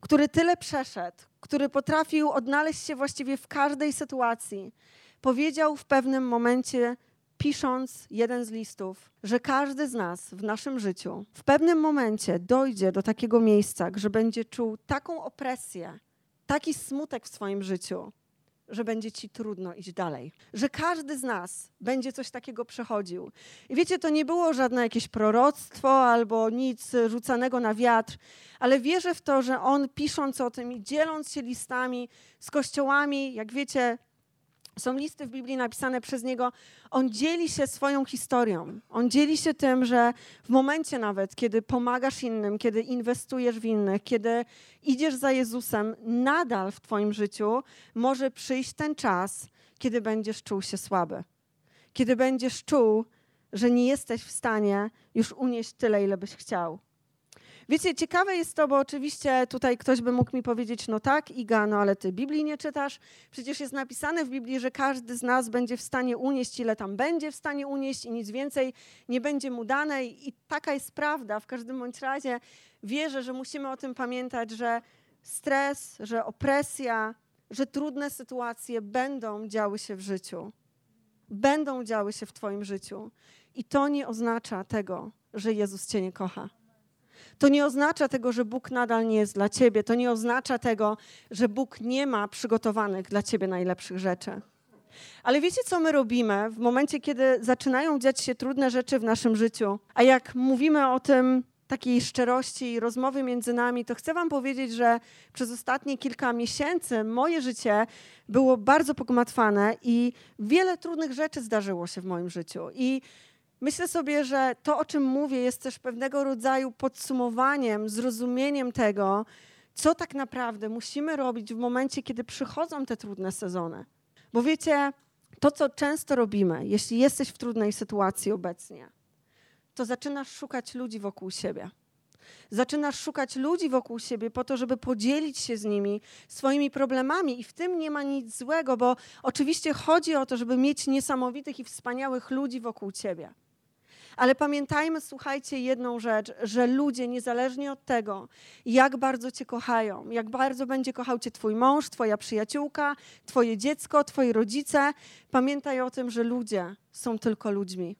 który 0.00 0.28
tyle 0.28 0.56
przeszedł, 0.56 1.16
który 1.40 1.68
potrafił 1.68 2.30
odnaleźć 2.30 2.86
się 2.86 2.96
właściwie 2.96 3.36
w 3.36 3.48
każdej 3.48 3.92
sytuacji, 3.92 4.72
powiedział 5.20 5.76
w 5.76 5.84
pewnym 5.84 6.28
momencie, 6.28 6.96
pisząc 7.38 8.06
jeden 8.10 8.44
z 8.44 8.50
listów, 8.50 9.10
że 9.22 9.40
każdy 9.40 9.88
z 9.88 9.92
nas 9.92 10.28
w 10.32 10.42
naszym 10.42 10.78
życiu 10.78 11.24
w 11.34 11.44
pewnym 11.44 11.80
momencie 11.80 12.38
dojdzie 12.38 12.92
do 12.92 13.02
takiego 13.02 13.40
miejsca, 13.40 13.90
że 13.96 14.10
będzie 14.10 14.44
czuł 14.44 14.76
taką 14.86 15.24
opresję, 15.24 15.98
taki 16.46 16.74
smutek 16.74 17.24
w 17.24 17.34
swoim 17.34 17.62
życiu, 17.62 18.12
że 18.68 18.84
będzie 18.84 19.12
ci 19.12 19.30
trudno 19.30 19.74
iść 19.74 19.92
dalej. 19.92 20.32
Że 20.52 20.68
każdy 20.68 21.18
z 21.18 21.22
nas 21.22 21.72
będzie 21.80 22.12
coś 22.12 22.30
takiego 22.30 22.64
przechodził. 22.64 23.30
I 23.68 23.74
wiecie, 23.74 23.98
to 23.98 24.08
nie 24.08 24.24
było 24.24 24.52
żadne 24.52 24.82
jakieś 24.82 25.08
proroctwo 25.08 25.90
albo 25.90 26.50
nic 26.50 26.92
rzucanego 27.08 27.60
na 27.60 27.74
wiatr, 27.74 28.16
ale 28.58 28.80
wierzę 28.80 29.14
w 29.14 29.22
to, 29.22 29.42
że 29.42 29.60
on 29.60 29.88
pisząc 29.88 30.40
o 30.40 30.50
tym 30.50 30.72
i 30.72 30.82
dzieląc 30.82 31.32
się 31.32 31.42
listami 31.42 32.08
z 32.40 32.50
kościołami, 32.50 33.34
jak 33.34 33.52
wiecie, 33.52 33.98
są 34.78 34.98
listy 34.98 35.26
w 35.26 35.30
Biblii 35.30 35.56
napisane 35.56 36.00
przez 36.00 36.22
niego. 36.22 36.52
On 36.90 37.10
dzieli 37.10 37.48
się 37.48 37.66
swoją 37.66 38.04
historią. 38.04 38.80
On 38.90 39.10
dzieli 39.10 39.36
się 39.36 39.54
tym, 39.54 39.84
że 39.84 40.12
w 40.44 40.48
momencie 40.48 40.98
nawet, 40.98 41.34
kiedy 41.34 41.62
pomagasz 41.62 42.22
innym, 42.22 42.58
kiedy 42.58 42.80
inwestujesz 42.80 43.60
w 43.60 43.64
innych, 43.64 44.04
kiedy 44.04 44.44
idziesz 44.82 45.14
za 45.14 45.32
Jezusem, 45.32 45.96
nadal 46.02 46.72
w 46.72 46.80
Twoim 46.80 47.12
życiu 47.12 47.62
może 47.94 48.30
przyjść 48.30 48.72
ten 48.72 48.94
czas, 48.94 49.48
kiedy 49.78 50.00
będziesz 50.00 50.42
czuł 50.42 50.62
się 50.62 50.76
słaby. 50.76 51.24
Kiedy 51.92 52.16
będziesz 52.16 52.64
czuł, 52.64 53.04
że 53.52 53.70
nie 53.70 53.86
jesteś 53.86 54.22
w 54.22 54.30
stanie 54.30 54.90
już 55.14 55.32
unieść 55.32 55.72
tyle, 55.72 56.04
ile 56.04 56.16
byś 56.16 56.34
chciał. 56.34 56.78
Wiecie, 57.70 57.94
ciekawe 57.94 58.36
jest 58.36 58.54
to, 58.54 58.68
bo 58.68 58.78
oczywiście 58.78 59.46
tutaj 59.46 59.78
ktoś 59.78 60.00
by 60.00 60.12
mógł 60.12 60.36
mi 60.36 60.42
powiedzieć, 60.42 60.88
no 60.88 61.00
tak, 61.00 61.30
Iga, 61.30 61.66
no 61.66 61.76
ale 61.76 61.96
ty 61.96 62.12
Biblii 62.12 62.44
nie 62.44 62.58
czytasz. 62.58 62.98
Przecież 63.30 63.60
jest 63.60 63.72
napisane 63.72 64.24
w 64.24 64.28
Biblii, 64.28 64.60
że 64.60 64.70
każdy 64.70 65.16
z 65.16 65.22
nas 65.22 65.48
będzie 65.48 65.76
w 65.76 65.82
stanie 65.82 66.16
unieść, 66.16 66.60
ile 66.60 66.76
tam 66.76 66.96
będzie 66.96 67.32
w 67.32 67.34
stanie 67.34 67.66
unieść 67.66 68.04
i 68.04 68.10
nic 68.10 68.30
więcej 68.30 68.74
nie 69.08 69.20
będzie 69.20 69.50
mu 69.50 69.64
dane. 69.64 70.04
I 70.04 70.32
taka 70.46 70.74
jest 70.74 70.92
prawda. 70.92 71.40
W 71.40 71.46
każdym 71.46 71.78
bądź 71.78 72.00
razie 72.00 72.40
wierzę, 72.82 73.22
że 73.22 73.32
musimy 73.32 73.70
o 73.70 73.76
tym 73.76 73.94
pamiętać, 73.94 74.50
że 74.50 74.82
stres, 75.22 75.96
że 76.00 76.24
opresja, 76.24 77.14
że 77.50 77.66
trudne 77.66 78.10
sytuacje 78.10 78.82
będą 78.82 79.48
działy 79.48 79.78
się 79.78 79.96
w 79.96 80.00
życiu. 80.00 80.52
Będą 81.28 81.84
działy 81.84 82.12
się 82.12 82.26
w 82.26 82.32
Twoim 82.32 82.64
życiu. 82.64 83.10
I 83.54 83.64
to 83.64 83.88
nie 83.88 84.08
oznacza 84.08 84.64
tego, 84.64 85.10
że 85.34 85.52
Jezus 85.52 85.86
Cię 85.86 86.02
nie 86.02 86.12
kocha. 86.12 86.57
To 87.38 87.48
nie 87.48 87.66
oznacza 87.66 88.08
tego, 88.08 88.32
że 88.32 88.44
Bóg 88.44 88.70
nadal 88.70 89.06
nie 89.08 89.16
jest 89.16 89.34
dla 89.34 89.48
ciebie. 89.48 89.84
To 89.84 89.94
nie 89.94 90.10
oznacza 90.10 90.58
tego, 90.58 90.96
że 91.30 91.48
Bóg 91.48 91.80
nie 91.80 92.06
ma 92.06 92.28
przygotowanych 92.28 93.08
dla 93.08 93.22
ciebie 93.22 93.46
najlepszych 93.46 93.98
rzeczy. 93.98 94.40
Ale 95.22 95.40
wiecie, 95.40 95.60
co 95.66 95.80
my 95.80 95.92
robimy 95.92 96.50
w 96.50 96.58
momencie, 96.58 97.00
kiedy 97.00 97.38
zaczynają 97.40 97.98
dziać 97.98 98.20
się 98.20 98.34
trudne 98.34 98.70
rzeczy 98.70 98.98
w 98.98 99.04
naszym 99.04 99.36
życiu? 99.36 99.78
A 99.94 100.02
jak 100.02 100.34
mówimy 100.34 100.88
o 100.88 101.00
tym 101.00 101.42
takiej 101.68 102.00
szczerości 102.00 102.72
i 102.72 102.80
rozmowy 102.80 103.22
między 103.22 103.52
nami, 103.52 103.84
to 103.84 103.94
chcę 103.94 104.14
Wam 104.14 104.28
powiedzieć, 104.28 104.72
że 104.72 105.00
przez 105.32 105.52
ostatnie 105.52 105.98
kilka 105.98 106.32
miesięcy 106.32 107.04
moje 107.04 107.42
życie 107.42 107.86
było 108.28 108.56
bardzo 108.56 108.94
pogmatwane 108.94 109.76
i 109.82 110.12
wiele 110.38 110.78
trudnych 110.78 111.12
rzeczy 111.12 111.42
zdarzyło 111.42 111.86
się 111.86 112.00
w 112.00 112.04
moim 112.04 112.30
życiu. 112.30 112.68
I 112.74 113.02
Myślę 113.60 113.88
sobie, 113.88 114.24
że 114.24 114.54
to, 114.62 114.78
o 114.78 114.84
czym 114.84 115.02
mówię, 115.02 115.38
jest 115.38 115.62
też 115.62 115.78
pewnego 115.78 116.24
rodzaju 116.24 116.72
podsumowaniem, 116.72 117.88
zrozumieniem 117.88 118.72
tego, 118.72 119.26
co 119.74 119.94
tak 119.94 120.14
naprawdę 120.14 120.68
musimy 120.68 121.16
robić 121.16 121.54
w 121.54 121.58
momencie, 121.58 122.02
kiedy 122.02 122.24
przychodzą 122.24 122.86
te 122.86 122.96
trudne 122.96 123.32
sezony. 123.32 123.84
Bo 124.32 124.42
wiecie, 124.42 124.92
to, 125.40 125.50
co 125.50 125.68
często 125.68 126.16
robimy, 126.16 126.66
jeśli 126.66 126.98
jesteś 126.98 127.28
w 127.28 127.38
trudnej 127.38 127.72
sytuacji 127.72 128.32
obecnie, 128.32 128.88
to 129.74 129.84
zaczynasz 129.84 130.30
szukać 130.30 130.74
ludzi 130.74 131.00
wokół 131.00 131.30
siebie. 131.30 131.70
Zaczynasz 132.50 133.00
szukać 133.00 133.36
ludzi 133.36 133.68
wokół 133.68 133.98
siebie 133.98 134.30
po 134.30 134.44
to, 134.44 134.56
żeby 134.56 134.76
podzielić 134.76 135.38
się 135.38 135.56
z 135.56 135.64
nimi 135.64 136.00
swoimi 136.28 136.70
problemami, 136.70 137.40
i 137.40 137.44
w 137.44 137.52
tym 137.52 137.78
nie 137.78 137.90
ma 137.90 138.02
nic 138.02 138.38
złego, 138.38 138.76
bo 138.76 138.96
oczywiście 139.22 139.72
chodzi 139.72 140.14
o 140.14 140.26
to, 140.26 140.36
żeby 140.36 140.56
mieć 140.56 140.86
niesamowitych 140.86 141.60
i 141.60 141.64
wspaniałych 141.64 142.30
ludzi 142.30 142.60
wokół 142.60 142.92
ciebie. 142.92 143.34
Ale 144.18 144.34
pamiętajmy, 144.34 145.00
słuchajcie, 145.00 145.60
jedną 145.60 146.00
rzecz, 146.00 146.32
że 146.42 146.66
ludzie, 146.66 147.08
niezależnie 147.08 147.72
od 147.72 147.84
tego, 147.84 148.28
jak 148.66 148.96
bardzo 148.96 149.30
Cię 149.30 149.46
kochają, 149.46 150.10
jak 150.10 150.30
bardzo 150.30 150.66
będzie 150.66 150.92
kochał 150.92 151.18
Cię 151.18 151.30
Twój 151.30 151.54
mąż, 151.54 151.90
Twoja 151.90 152.16
przyjaciółka, 152.18 152.96
Twoje 153.26 153.56
dziecko, 153.56 154.04
Twoi 154.04 154.32
rodzice, 154.32 154.92
pamiętaj 155.30 155.80
o 155.80 155.90
tym, 155.90 156.10
że 156.10 156.22
ludzie 156.22 156.76
są 156.92 157.18
tylko 157.18 157.50
ludźmi. 157.50 157.96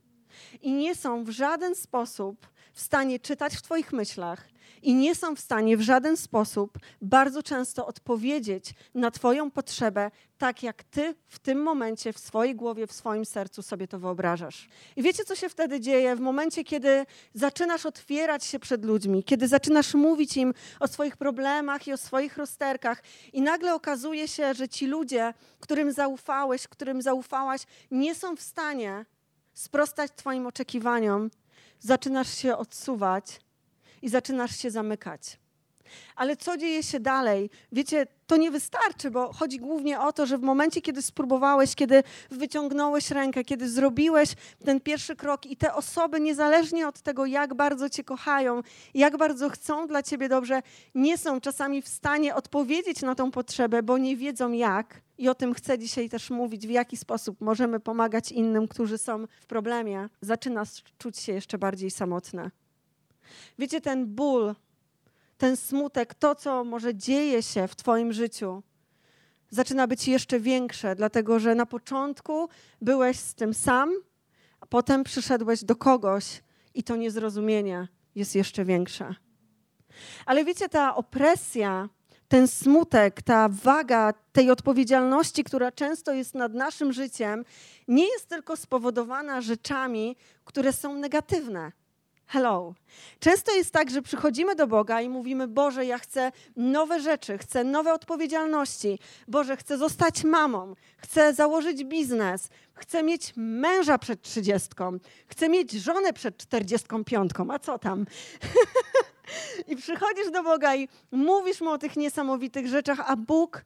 I 0.62 0.72
nie 0.72 0.94
są 0.94 1.24
w 1.24 1.30
żaden 1.30 1.74
sposób 1.74 2.46
w 2.72 2.80
stanie 2.80 3.20
czytać 3.20 3.56
w 3.56 3.62
Twoich 3.62 3.92
myślach, 3.92 4.48
i 4.82 4.94
nie 4.94 5.14
są 5.14 5.36
w 5.36 5.40
stanie 5.40 5.76
w 5.76 5.80
żaden 5.80 6.16
sposób 6.16 6.78
bardzo 7.02 7.42
często 7.42 7.86
odpowiedzieć 7.86 8.74
na 8.94 9.10
Twoją 9.10 9.50
potrzebę, 9.50 10.10
tak 10.38 10.62
jak 10.62 10.84
Ty 10.84 11.14
w 11.26 11.38
tym 11.38 11.62
momencie 11.62 12.12
w 12.12 12.18
swojej 12.18 12.54
głowie, 12.54 12.86
w 12.86 12.92
swoim 12.92 13.24
sercu 13.24 13.62
sobie 13.62 13.88
to 13.88 13.98
wyobrażasz. 13.98 14.68
I 14.96 15.02
wiecie, 15.02 15.24
co 15.24 15.34
się 15.34 15.48
wtedy 15.48 15.80
dzieje? 15.80 16.16
W 16.16 16.20
momencie, 16.20 16.64
kiedy 16.64 17.06
zaczynasz 17.34 17.86
otwierać 17.86 18.44
się 18.44 18.58
przed 18.58 18.84
ludźmi, 18.84 19.24
kiedy 19.24 19.48
zaczynasz 19.48 19.94
mówić 19.94 20.36
im 20.36 20.54
o 20.80 20.88
swoich 20.88 21.16
problemach 21.16 21.88
i 21.88 21.92
o 21.92 21.96
swoich 21.96 22.36
rozterkach, 22.36 23.02
i 23.32 23.42
nagle 23.42 23.74
okazuje 23.74 24.28
się, 24.28 24.54
że 24.54 24.68
ci 24.68 24.86
ludzie, 24.86 25.34
którym 25.60 25.92
zaufałeś, 25.92 26.68
którym 26.68 27.02
zaufałaś, 27.02 27.62
nie 27.90 28.14
są 28.14 28.36
w 28.36 28.42
stanie 28.42 29.06
sprostać 29.54 30.10
Twoim 30.16 30.46
oczekiwaniom, 30.46 31.30
zaczynasz 31.80 32.34
się 32.34 32.56
odsuwać 32.56 33.40
i 34.02 34.08
zaczynasz 34.08 34.56
się 34.56 34.70
zamykać. 34.70 35.38
Ale 36.16 36.36
co 36.36 36.56
dzieje 36.56 36.82
się 36.82 37.00
dalej? 37.00 37.50
Wiecie, 37.72 38.06
to 38.26 38.36
nie 38.36 38.50
wystarczy, 38.50 39.10
bo 39.10 39.32
chodzi 39.32 39.58
głównie 39.58 40.00
o 40.00 40.12
to, 40.12 40.26
że 40.26 40.38
w 40.38 40.42
momencie, 40.42 40.80
kiedy 40.80 41.02
spróbowałeś, 41.02 41.74
kiedy 41.74 42.02
wyciągnąłeś 42.30 43.10
rękę, 43.10 43.44
kiedy 43.44 43.68
zrobiłeś 43.68 44.28
ten 44.64 44.80
pierwszy 44.80 45.16
krok 45.16 45.46
i 45.46 45.56
te 45.56 45.74
osoby, 45.74 46.20
niezależnie 46.20 46.88
od 46.88 47.00
tego, 47.00 47.26
jak 47.26 47.54
bardzo 47.54 47.90
Cię 47.90 48.04
kochają, 48.04 48.62
jak 48.94 49.16
bardzo 49.16 49.48
chcą 49.48 49.86
dla 49.86 50.02
Ciebie 50.02 50.28
dobrze, 50.28 50.62
nie 50.94 51.18
są 51.18 51.40
czasami 51.40 51.82
w 51.82 51.88
stanie 51.88 52.34
odpowiedzieć 52.34 53.02
na 53.02 53.14
tą 53.14 53.30
potrzebę, 53.30 53.82
bo 53.82 53.98
nie 53.98 54.16
wiedzą 54.16 54.52
jak. 54.52 55.00
I 55.18 55.28
o 55.28 55.34
tym 55.34 55.54
chcę 55.54 55.78
dzisiaj 55.78 56.08
też 56.08 56.30
mówić, 56.30 56.66
w 56.66 56.70
jaki 56.70 56.96
sposób 56.96 57.40
możemy 57.40 57.80
pomagać 57.80 58.32
innym, 58.32 58.68
którzy 58.68 58.98
są 58.98 59.26
w 59.40 59.46
problemie. 59.46 60.08
Zaczynasz 60.20 60.82
czuć 60.98 61.18
się 61.18 61.32
jeszcze 61.32 61.58
bardziej 61.58 61.90
samotne. 61.90 62.50
Wiecie, 63.58 63.80
ten 63.80 64.06
ból, 64.06 64.54
ten 65.38 65.56
smutek, 65.56 66.14
to, 66.14 66.34
co 66.34 66.64
może 66.64 66.94
dzieje 66.94 67.42
się 67.42 67.68
w 67.68 67.76
Twoim 67.76 68.12
życiu, 68.12 68.62
zaczyna 69.50 69.86
być 69.86 70.08
jeszcze 70.08 70.40
większe, 70.40 70.94
dlatego 70.94 71.38
że 71.38 71.54
na 71.54 71.66
początku 71.66 72.48
byłeś 72.80 73.18
z 73.18 73.34
tym 73.34 73.54
sam, 73.54 73.92
a 74.60 74.66
potem 74.66 75.04
przyszedłeś 75.04 75.64
do 75.64 75.76
kogoś 75.76 76.42
i 76.74 76.82
to 76.82 76.96
niezrozumienie 76.96 77.88
jest 78.14 78.34
jeszcze 78.34 78.64
większe. 78.64 79.14
Ale 80.26 80.44
wiecie, 80.44 80.68
ta 80.68 80.94
opresja, 80.94 81.88
ten 82.28 82.48
smutek, 82.48 83.22
ta 83.22 83.48
waga 83.48 84.12
tej 84.32 84.50
odpowiedzialności, 84.50 85.44
która 85.44 85.72
często 85.72 86.12
jest 86.12 86.34
nad 86.34 86.54
naszym 86.54 86.92
życiem, 86.92 87.44
nie 87.88 88.08
jest 88.12 88.28
tylko 88.28 88.56
spowodowana 88.56 89.40
rzeczami, 89.40 90.16
które 90.44 90.72
są 90.72 90.94
negatywne. 90.94 91.72
Hello. 92.30 92.74
Często 93.20 93.54
jest 93.54 93.70
tak, 93.70 93.90
że 93.90 94.02
przychodzimy 94.02 94.54
do 94.54 94.66
Boga 94.66 95.00
i 95.00 95.08
mówimy: 95.08 95.48
Boże, 95.48 95.86
ja 95.86 95.98
chcę 95.98 96.32
nowe 96.56 97.00
rzeczy, 97.00 97.38
chcę 97.38 97.64
nowe 97.64 97.92
odpowiedzialności. 97.92 98.98
Boże, 99.28 99.56
chcę 99.56 99.78
zostać 99.78 100.24
mamą, 100.24 100.74
chcę 100.96 101.34
założyć 101.34 101.84
biznes, 101.84 102.48
chcę 102.74 103.02
mieć 103.02 103.32
męża 103.36 103.98
przed 103.98 104.22
trzydziestką, 104.22 104.98
chcę 105.26 105.48
mieć 105.48 105.72
żonę 105.72 106.12
przed 106.12 106.36
czterdziestką 106.36 107.04
piątką. 107.04 107.50
A 107.50 107.58
co 107.58 107.78
tam? 107.78 108.06
I 109.68 109.76
przychodzisz 109.76 110.30
do 110.30 110.42
Boga 110.42 110.76
i 110.76 110.88
mówisz 111.10 111.60
mu 111.60 111.70
o 111.70 111.78
tych 111.78 111.96
niesamowitych 111.96 112.66
rzeczach, 112.66 113.00
a 113.06 113.16
Bóg, 113.16 113.64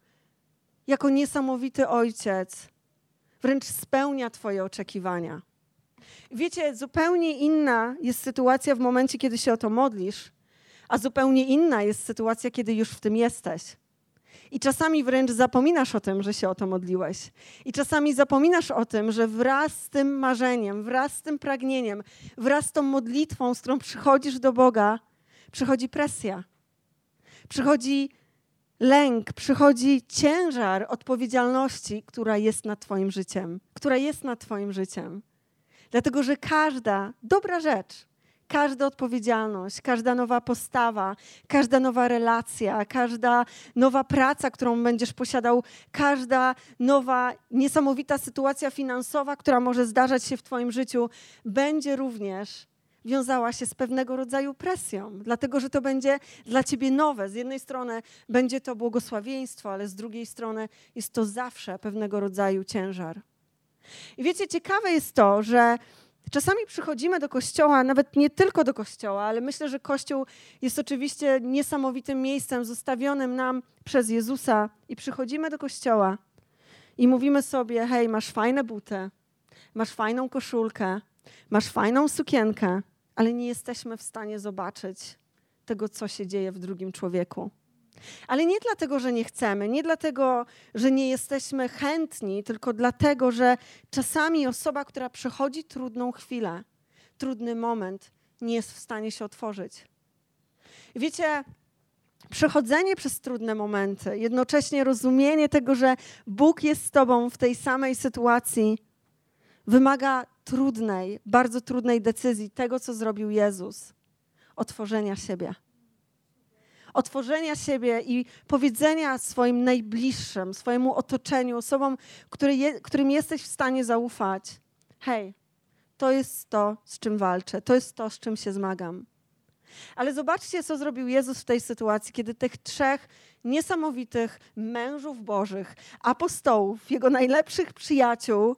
jako 0.87 1.09
niesamowity 1.09 1.87
ojciec, 1.87 2.67
wręcz 3.41 3.65
spełnia 3.65 4.29
Twoje 4.29 4.63
oczekiwania. 4.63 5.41
Wiecie, 6.31 6.75
zupełnie 6.75 7.37
inna 7.37 7.95
jest 8.01 8.19
sytuacja 8.19 8.75
w 8.75 8.79
momencie, 8.79 9.17
kiedy 9.17 9.37
się 9.37 9.53
o 9.53 9.57
to 9.57 9.69
modlisz, 9.69 10.31
a 10.89 10.97
zupełnie 10.97 11.45
inna 11.45 11.83
jest 11.83 12.03
sytuacja, 12.03 12.51
kiedy 12.51 12.73
już 12.73 12.89
w 12.89 12.99
tym 12.99 13.15
jesteś. 13.15 13.63
I 14.51 14.59
czasami 14.59 15.03
wręcz 15.03 15.31
zapominasz 15.31 15.95
o 15.95 15.99
tym, 15.99 16.23
że 16.23 16.33
się 16.33 16.49
o 16.49 16.55
to 16.55 16.67
modliłeś. 16.67 17.31
I 17.65 17.71
czasami 17.71 18.13
zapominasz 18.13 18.71
o 18.71 18.85
tym, 18.85 19.11
że 19.11 19.27
wraz 19.27 19.81
z 19.81 19.89
tym 19.89 20.19
marzeniem, 20.19 20.83
wraz 20.83 21.13
z 21.13 21.21
tym 21.21 21.39
pragnieniem, 21.39 22.03
wraz 22.37 22.65
z 22.65 22.71
tą 22.71 22.81
modlitwą, 22.81 23.53
z 23.53 23.59
którą 23.59 23.79
przychodzisz 23.79 24.39
do 24.39 24.53
Boga, 24.53 24.99
przychodzi 25.51 25.89
presja. 25.89 26.43
Przychodzi 27.49 28.09
lęk, 28.79 29.33
przychodzi 29.33 30.01
ciężar 30.07 30.85
odpowiedzialności, 30.89 32.03
która 32.05 32.37
jest 32.37 32.65
nad 32.65 32.79
Twoim 32.79 33.11
życiem, 33.11 33.59
która 33.73 33.97
jest 33.97 34.23
nad 34.23 34.39
Twoim 34.39 34.73
życiem. 34.73 35.21
Dlatego, 35.93 36.23
że 36.23 36.37
każda 36.37 37.13
dobra 37.23 37.59
rzecz, 37.59 38.05
każda 38.47 38.85
odpowiedzialność, 38.85 39.81
każda 39.81 40.15
nowa 40.15 40.41
postawa, 40.41 41.15
każda 41.47 41.79
nowa 41.79 42.07
relacja, 42.07 42.85
każda 42.85 43.45
nowa 43.75 44.03
praca, 44.03 44.51
którą 44.51 44.83
będziesz 44.83 45.13
posiadał, 45.13 45.63
każda 45.91 46.55
nowa 46.79 47.33
niesamowita 47.51 48.17
sytuacja 48.17 48.71
finansowa, 48.71 49.35
która 49.35 49.59
może 49.59 49.85
zdarzać 49.85 50.23
się 50.23 50.37
w 50.37 50.43
Twoim 50.43 50.71
życiu, 50.71 51.09
będzie 51.45 51.95
również 51.95 52.67
wiązała 53.05 53.53
się 53.53 53.65
z 53.65 53.73
pewnego 53.73 54.15
rodzaju 54.15 54.53
presją, 54.53 55.19
dlatego 55.19 55.59
że 55.59 55.69
to 55.69 55.81
będzie 55.81 56.19
dla 56.45 56.63
ciebie 56.63 56.91
nowe. 56.91 57.29
Z 57.29 57.33
jednej 57.33 57.59
strony 57.59 58.01
będzie 58.29 58.61
to 58.61 58.75
błogosławieństwo, 58.75 59.71
ale 59.71 59.87
z 59.87 59.95
drugiej 59.95 60.25
strony 60.25 60.69
jest 60.95 61.13
to 61.13 61.25
zawsze 61.25 61.79
pewnego 61.79 62.19
rodzaju 62.19 62.63
ciężar. 62.63 63.21
I 64.17 64.23
wiecie, 64.23 64.47
ciekawe 64.47 64.91
jest 64.91 65.13
to, 65.15 65.43
że 65.43 65.77
czasami 66.31 66.65
przychodzimy 66.67 67.19
do 67.19 67.29
kościoła, 67.29 67.83
nawet 67.83 68.15
nie 68.15 68.29
tylko 68.29 68.63
do 68.63 68.73
kościoła, 68.73 69.23
ale 69.23 69.41
myślę, 69.41 69.69
że 69.69 69.79
kościół 69.79 70.25
jest 70.61 70.79
oczywiście 70.79 71.39
niesamowitym 71.41 72.21
miejscem 72.21 72.65
zostawionym 72.65 73.35
nam 73.35 73.63
przez 73.83 74.09
Jezusa 74.09 74.69
i 74.89 74.95
przychodzimy 74.95 75.49
do 75.49 75.57
kościoła 75.57 76.17
i 76.97 77.07
mówimy 77.07 77.41
sobie: 77.41 77.87
hej, 77.87 78.09
masz 78.09 78.31
fajne 78.31 78.63
buty, 78.63 79.09
masz 79.73 79.89
fajną 79.89 80.29
koszulkę, 80.29 81.01
masz 81.49 81.67
fajną 81.67 82.07
sukienkę, 82.07 82.81
ale 83.15 83.33
nie 83.33 83.47
jesteśmy 83.47 83.97
w 83.97 84.01
stanie 84.01 84.39
zobaczyć 84.39 85.17
tego, 85.65 85.89
co 85.89 86.07
się 86.07 86.27
dzieje 86.27 86.51
w 86.51 86.59
drugim 86.59 86.91
człowieku. 86.91 87.51
Ale 88.27 88.45
nie 88.45 88.59
dlatego, 88.59 88.99
że 88.99 89.13
nie 89.13 89.23
chcemy, 89.23 89.69
nie 89.69 89.83
dlatego, 89.83 90.45
że 90.75 90.91
nie 90.91 91.09
jesteśmy 91.09 91.69
chętni, 91.69 92.43
tylko 92.43 92.73
dlatego, 92.73 93.31
że 93.31 93.57
czasami 93.89 94.47
osoba, 94.47 94.85
która 94.85 95.09
przechodzi 95.09 95.63
trudną 95.63 96.11
chwilę, 96.11 96.63
trudny 97.17 97.55
moment, 97.55 98.11
nie 98.41 98.55
jest 98.55 98.73
w 98.73 98.79
stanie 98.79 99.11
się 99.11 99.25
otworzyć. 99.25 99.85
Wiecie, 100.95 101.43
przechodzenie 102.29 102.95
przez 102.95 103.19
trudne 103.19 103.55
momenty, 103.55 104.17
jednocześnie 104.17 104.83
rozumienie 104.83 105.49
tego, 105.49 105.75
że 105.75 105.95
Bóg 106.27 106.63
jest 106.63 106.85
z 106.85 106.91
Tobą 106.91 107.29
w 107.29 107.37
tej 107.37 107.55
samej 107.55 107.95
sytuacji, 107.95 108.77
wymaga 109.67 110.25
trudnej, 110.43 111.19
bardzo 111.25 111.61
trudnej 111.61 112.01
decyzji, 112.01 112.49
tego, 112.49 112.79
co 112.79 112.93
zrobił 112.93 113.29
Jezus 113.29 113.93
otworzenia 114.55 115.15
siebie. 115.15 115.55
Otworzenia 116.93 117.55
siebie 117.55 118.01
i 118.01 118.25
powiedzenia 118.47 119.17
swoim 119.17 119.63
najbliższym, 119.63 120.53
swojemu 120.53 120.93
otoczeniu, 120.93 121.57
osobom, 121.57 121.97
je, 122.41 122.81
którym 122.81 123.11
jesteś 123.11 123.41
w 123.41 123.47
stanie 123.47 123.85
zaufać: 123.85 124.43
hej, 124.99 125.33
to 125.97 126.11
jest 126.11 126.49
to, 126.49 126.77
z 126.85 126.99
czym 126.99 127.17
walczę, 127.17 127.61
to 127.61 127.75
jest 127.75 127.95
to, 127.95 128.09
z 128.09 128.19
czym 128.19 128.37
się 128.37 128.53
zmagam. 128.53 129.05
Ale 129.95 130.13
zobaczcie, 130.13 130.63
co 130.63 130.77
zrobił 130.77 131.07
Jezus 131.07 131.39
w 131.39 131.45
tej 131.45 131.61
sytuacji, 131.61 132.13
kiedy 132.13 132.33
tych 132.33 132.57
trzech 132.57 133.07
niesamowitych 133.43 134.39
mężów 134.55 135.23
bożych, 135.23 135.75
apostołów, 136.01 136.91
jego 136.91 137.09
najlepszych 137.09 137.73
przyjaciół, 137.73 138.55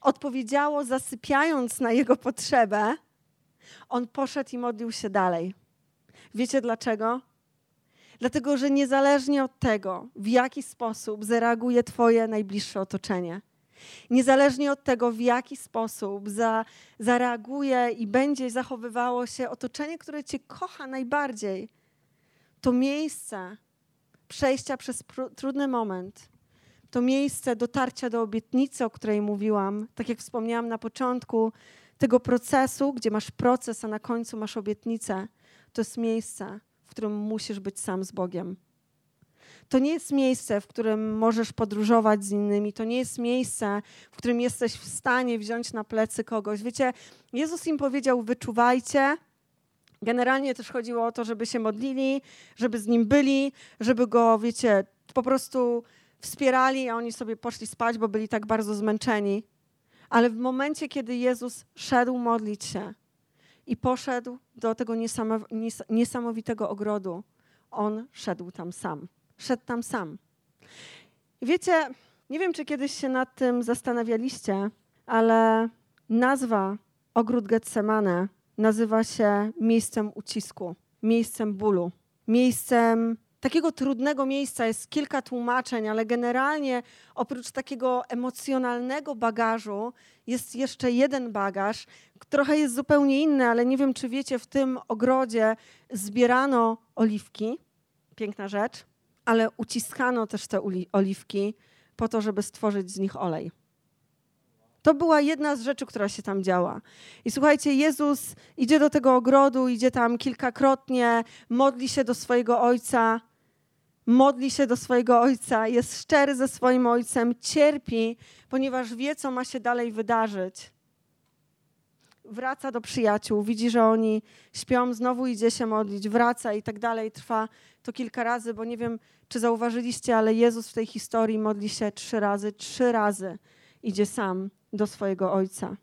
odpowiedziało, 0.00 0.84
zasypiając 0.84 1.80
na 1.80 1.92
jego 1.92 2.16
potrzebę, 2.16 2.94
on 3.88 4.06
poszedł 4.06 4.50
i 4.52 4.58
modlił 4.58 4.92
się 4.92 5.10
dalej. 5.10 5.54
Wiecie 6.34 6.60
dlaczego? 6.60 7.20
Dlatego, 8.18 8.56
że 8.56 8.70
niezależnie 8.70 9.44
od 9.44 9.58
tego, 9.58 10.08
w 10.16 10.26
jaki 10.26 10.62
sposób 10.62 11.24
zareaguje 11.24 11.82
Twoje 11.82 12.28
najbliższe 12.28 12.80
otoczenie, 12.80 13.40
niezależnie 14.10 14.72
od 14.72 14.84
tego, 14.84 15.12
w 15.12 15.20
jaki 15.20 15.56
sposób 15.56 16.28
za, 16.28 16.64
zareaguje 16.98 17.90
i 17.90 18.06
będzie 18.06 18.50
zachowywało 18.50 19.26
się 19.26 19.50
otoczenie, 19.50 19.98
które 19.98 20.24
Cię 20.24 20.38
kocha 20.38 20.86
najbardziej, 20.86 21.68
to 22.60 22.72
miejsce 22.72 23.56
przejścia 24.28 24.76
przez 24.76 25.02
trudny 25.36 25.68
moment 25.68 26.28
to 26.90 27.00
miejsce 27.00 27.56
dotarcia 27.56 28.10
do 28.10 28.22
obietnicy, 28.22 28.84
o 28.84 28.90
której 28.90 29.20
mówiłam, 29.20 29.86
tak 29.94 30.08
jak 30.08 30.18
wspomniałam 30.18 30.68
na 30.68 30.78
początku, 30.78 31.52
tego 31.98 32.20
procesu, 32.20 32.92
gdzie 32.92 33.10
masz 33.10 33.30
proces, 33.30 33.84
a 33.84 33.88
na 33.88 33.98
końcu 33.98 34.36
masz 34.36 34.56
obietnicę, 34.56 35.28
to 35.72 35.80
jest 35.80 35.96
miejsce, 35.96 36.60
w 36.88 36.90
którym 36.90 37.16
musisz 37.16 37.60
być 37.60 37.80
sam 37.80 38.04
z 38.04 38.12
Bogiem. 38.12 38.56
To 39.68 39.78
nie 39.78 39.92
jest 39.92 40.12
miejsce, 40.12 40.60
w 40.60 40.66
którym 40.66 41.18
możesz 41.18 41.52
podróżować 41.52 42.24
z 42.24 42.30
innymi, 42.30 42.72
to 42.72 42.84
nie 42.84 42.98
jest 42.98 43.18
miejsce, 43.18 43.82
w 44.10 44.16
którym 44.16 44.40
jesteś 44.40 44.72
w 44.72 44.84
stanie 44.84 45.38
wziąć 45.38 45.72
na 45.72 45.84
plecy 45.84 46.24
kogoś. 46.24 46.62
Wiecie, 46.62 46.92
Jezus 47.32 47.66
im 47.66 47.76
powiedział: 47.78 48.22
wyczuwajcie. 48.22 49.16
Generalnie 50.02 50.54
też 50.54 50.70
chodziło 50.70 51.06
o 51.06 51.12
to, 51.12 51.24
żeby 51.24 51.46
się 51.46 51.58
modlili, 51.58 52.22
żeby 52.56 52.78
z 52.78 52.86
nim 52.86 53.06
byli, 53.06 53.52
żeby 53.80 54.06
go, 54.06 54.38
wiecie, 54.38 54.84
po 55.14 55.22
prostu 55.22 55.84
wspierali, 56.20 56.88
a 56.88 56.96
oni 56.96 57.12
sobie 57.12 57.36
poszli 57.36 57.66
spać, 57.66 57.98
bo 57.98 58.08
byli 58.08 58.28
tak 58.28 58.46
bardzo 58.46 58.74
zmęczeni. 58.74 59.42
Ale 60.10 60.30
w 60.30 60.36
momencie, 60.36 60.88
kiedy 60.88 61.16
Jezus 61.16 61.64
szedł 61.74 62.18
modlić 62.18 62.64
się 62.64 62.94
i 63.68 63.76
poszedł 63.76 64.38
do 64.56 64.74
tego 64.74 64.94
niesamowitego 65.90 66.68
ogrodu, 66.68 67.22
on 67.70 68.06
szedł 68.12 68.50
tam 68.50 68.72
sam. 68.72 69.08
Szedł 69.36 69.62
tam 69.66 69.82
sam. 69.82 70.18
I 71.40 71.46
wiecie, 71.46 71.88
nie 72.30 72.38
wiem, 72.38 72.52
czy 72.52 72.64
kiedyś 72.64 72.92
się 72.92 73.08
nad 73.08 73.34
tym 73.34 73.62
zastanawialiście, 73.62 74.70
ale 75.06 75.68
nazwa 76.08 76.76
ogród 77.14 77.46
Getsemane 77.46 78.28
nazywa 78.58 79.04
się 79.04 79.52
miejscem 79.60 80.10
ucisku, 80.14 80.74
miejscem 81.02 81.54
bólu, 81.54 81.90
miejscem 82.28 83.16
takiego 83.40 83.72
trudnego 83.72 84.26
miejsca 84.26 84.66
jest 84.66 84.90
kilka 84.90 85.22
tłumaczeń, 85.22 85.88
ale 85.88 86.06
generalnie 86.06 86.82
oprócz 87.14 87.50
takiego 87.50 88.02
emocjonalnego 88.08 89.14
bagażu 89.14 89.92
jest 90.26 90.56
jeszcze 90.56 90.90
jeden 90.90 91.32
bagaż, 91.32 91.86
trochę 92.28 92.58
jest 92.58 92.74
zupełnie 92.74 93.22
inny, 93.22 93.46
ale 93.46 93.66
nie 93.66 93.76
wiem, 93.76 93.94
czy 93.94 94.08
wiecie, 94.08 94.38
w 94.38 94.46
tym 94.46 94.78
ogrodzie 94.88 95.56
zbierano 95.90 96.78
oliwki, 96.96 97.58
piękna 98.16 98.48
rzecz, 98.48 98.86
ale 99.24 99.48
uciskano 99.56 100.26
też 100.26 100.46
te 100.46 100.60
oliwki 100.92 101.54
po 101.96 102.08
to, 102.08 102.20
żeby 102.20 102.42
stworzyć 102.42 102.90
z 102.90 102.98
nich 102.98 103.16
olej. 103.16 103.50
To 104.82 104.94
była 104.94 105.20
jedna 105.20 105.56
z 105.56 105.62
rzeczy, 105.62 105.86
która 105.86 106.08
się 106.08 106.22
tam 106.22 106.42
działa. 106.42 106.80
I 107.24 107.30
słuchajcie, 107.30 107.74
Jezus 107.74 108.34
idzie 108.56 108.78
do 108.78 108.90
tego 108.90 109.16
ogrodu, 109.16 109.68
idzie 109.68 109.90
tam 109.90 110.18
kilkakrotnie, 110.18 111.24
modli 111.48 111.88
się 111.88 112.04
do 112.04 112.14
swojego 112.14 112.60
ojca, 112.60 113.20
modli 114.08 114.50
się 114.50 114.66
do 114.66 114.76
swojego 114.76 115.20
ojca, 115.20 115.68
jest 115.68 116.00
szczery 116.00 116.34
ze 116.34 116.48
swoim 116.48 116.86
ojcem, 116.86 117.34
cierpi, 117.40 118.16
ponieważ 118.48 118.94
wie, 118.94 119.16
co 119.16 119.30
ma 119.30 119.44
się 119.44 119.60
dalej 119.60 119.92
wydarzyć. 119.92 120.72
Wraca 122.24 122.72
do 122.72 122.80
przyjaciół, 122.80 123.42
widzi, 123.42 123.70
że 123.70 123.84
oni 123.84 124.22
śpią, 124.52 124.94
znowu 124.94 125.26
idzie 125.26 125.50
się 125.50 125.66
modlić, 125.66 126.08
wraca 126.08 126.52
i 126.52 126.62
tak 126.62 126.78
dalej. 126.78 127.12
Trwa 127.12 127.48
to 127.82 127.92
kilka 127.92 128.24
razy, 128.24 128.54
bo 128.54 128.64
nie 128.64 128.76
wiem, 128.76 128.98
czy 129.28 129.40
zauważyliście, 129.40 130.16
ale 130.16 130.34
Jezus 130.34 130.68
w 130.68 130.74
tej 130.74 130.86
historii 130.86 131.38
modli 131.38 131.68
się 131.68 131.92
trzy 131.92 132.20
razy, 132.20 132.52
trzy 132.52 132.92
razy 132.92 133.38
idzie 133.82 134.06
sam 134.06 134.50
do 134.72 134.86
swojego 134.86 135.32
ojca. 135.32 135.76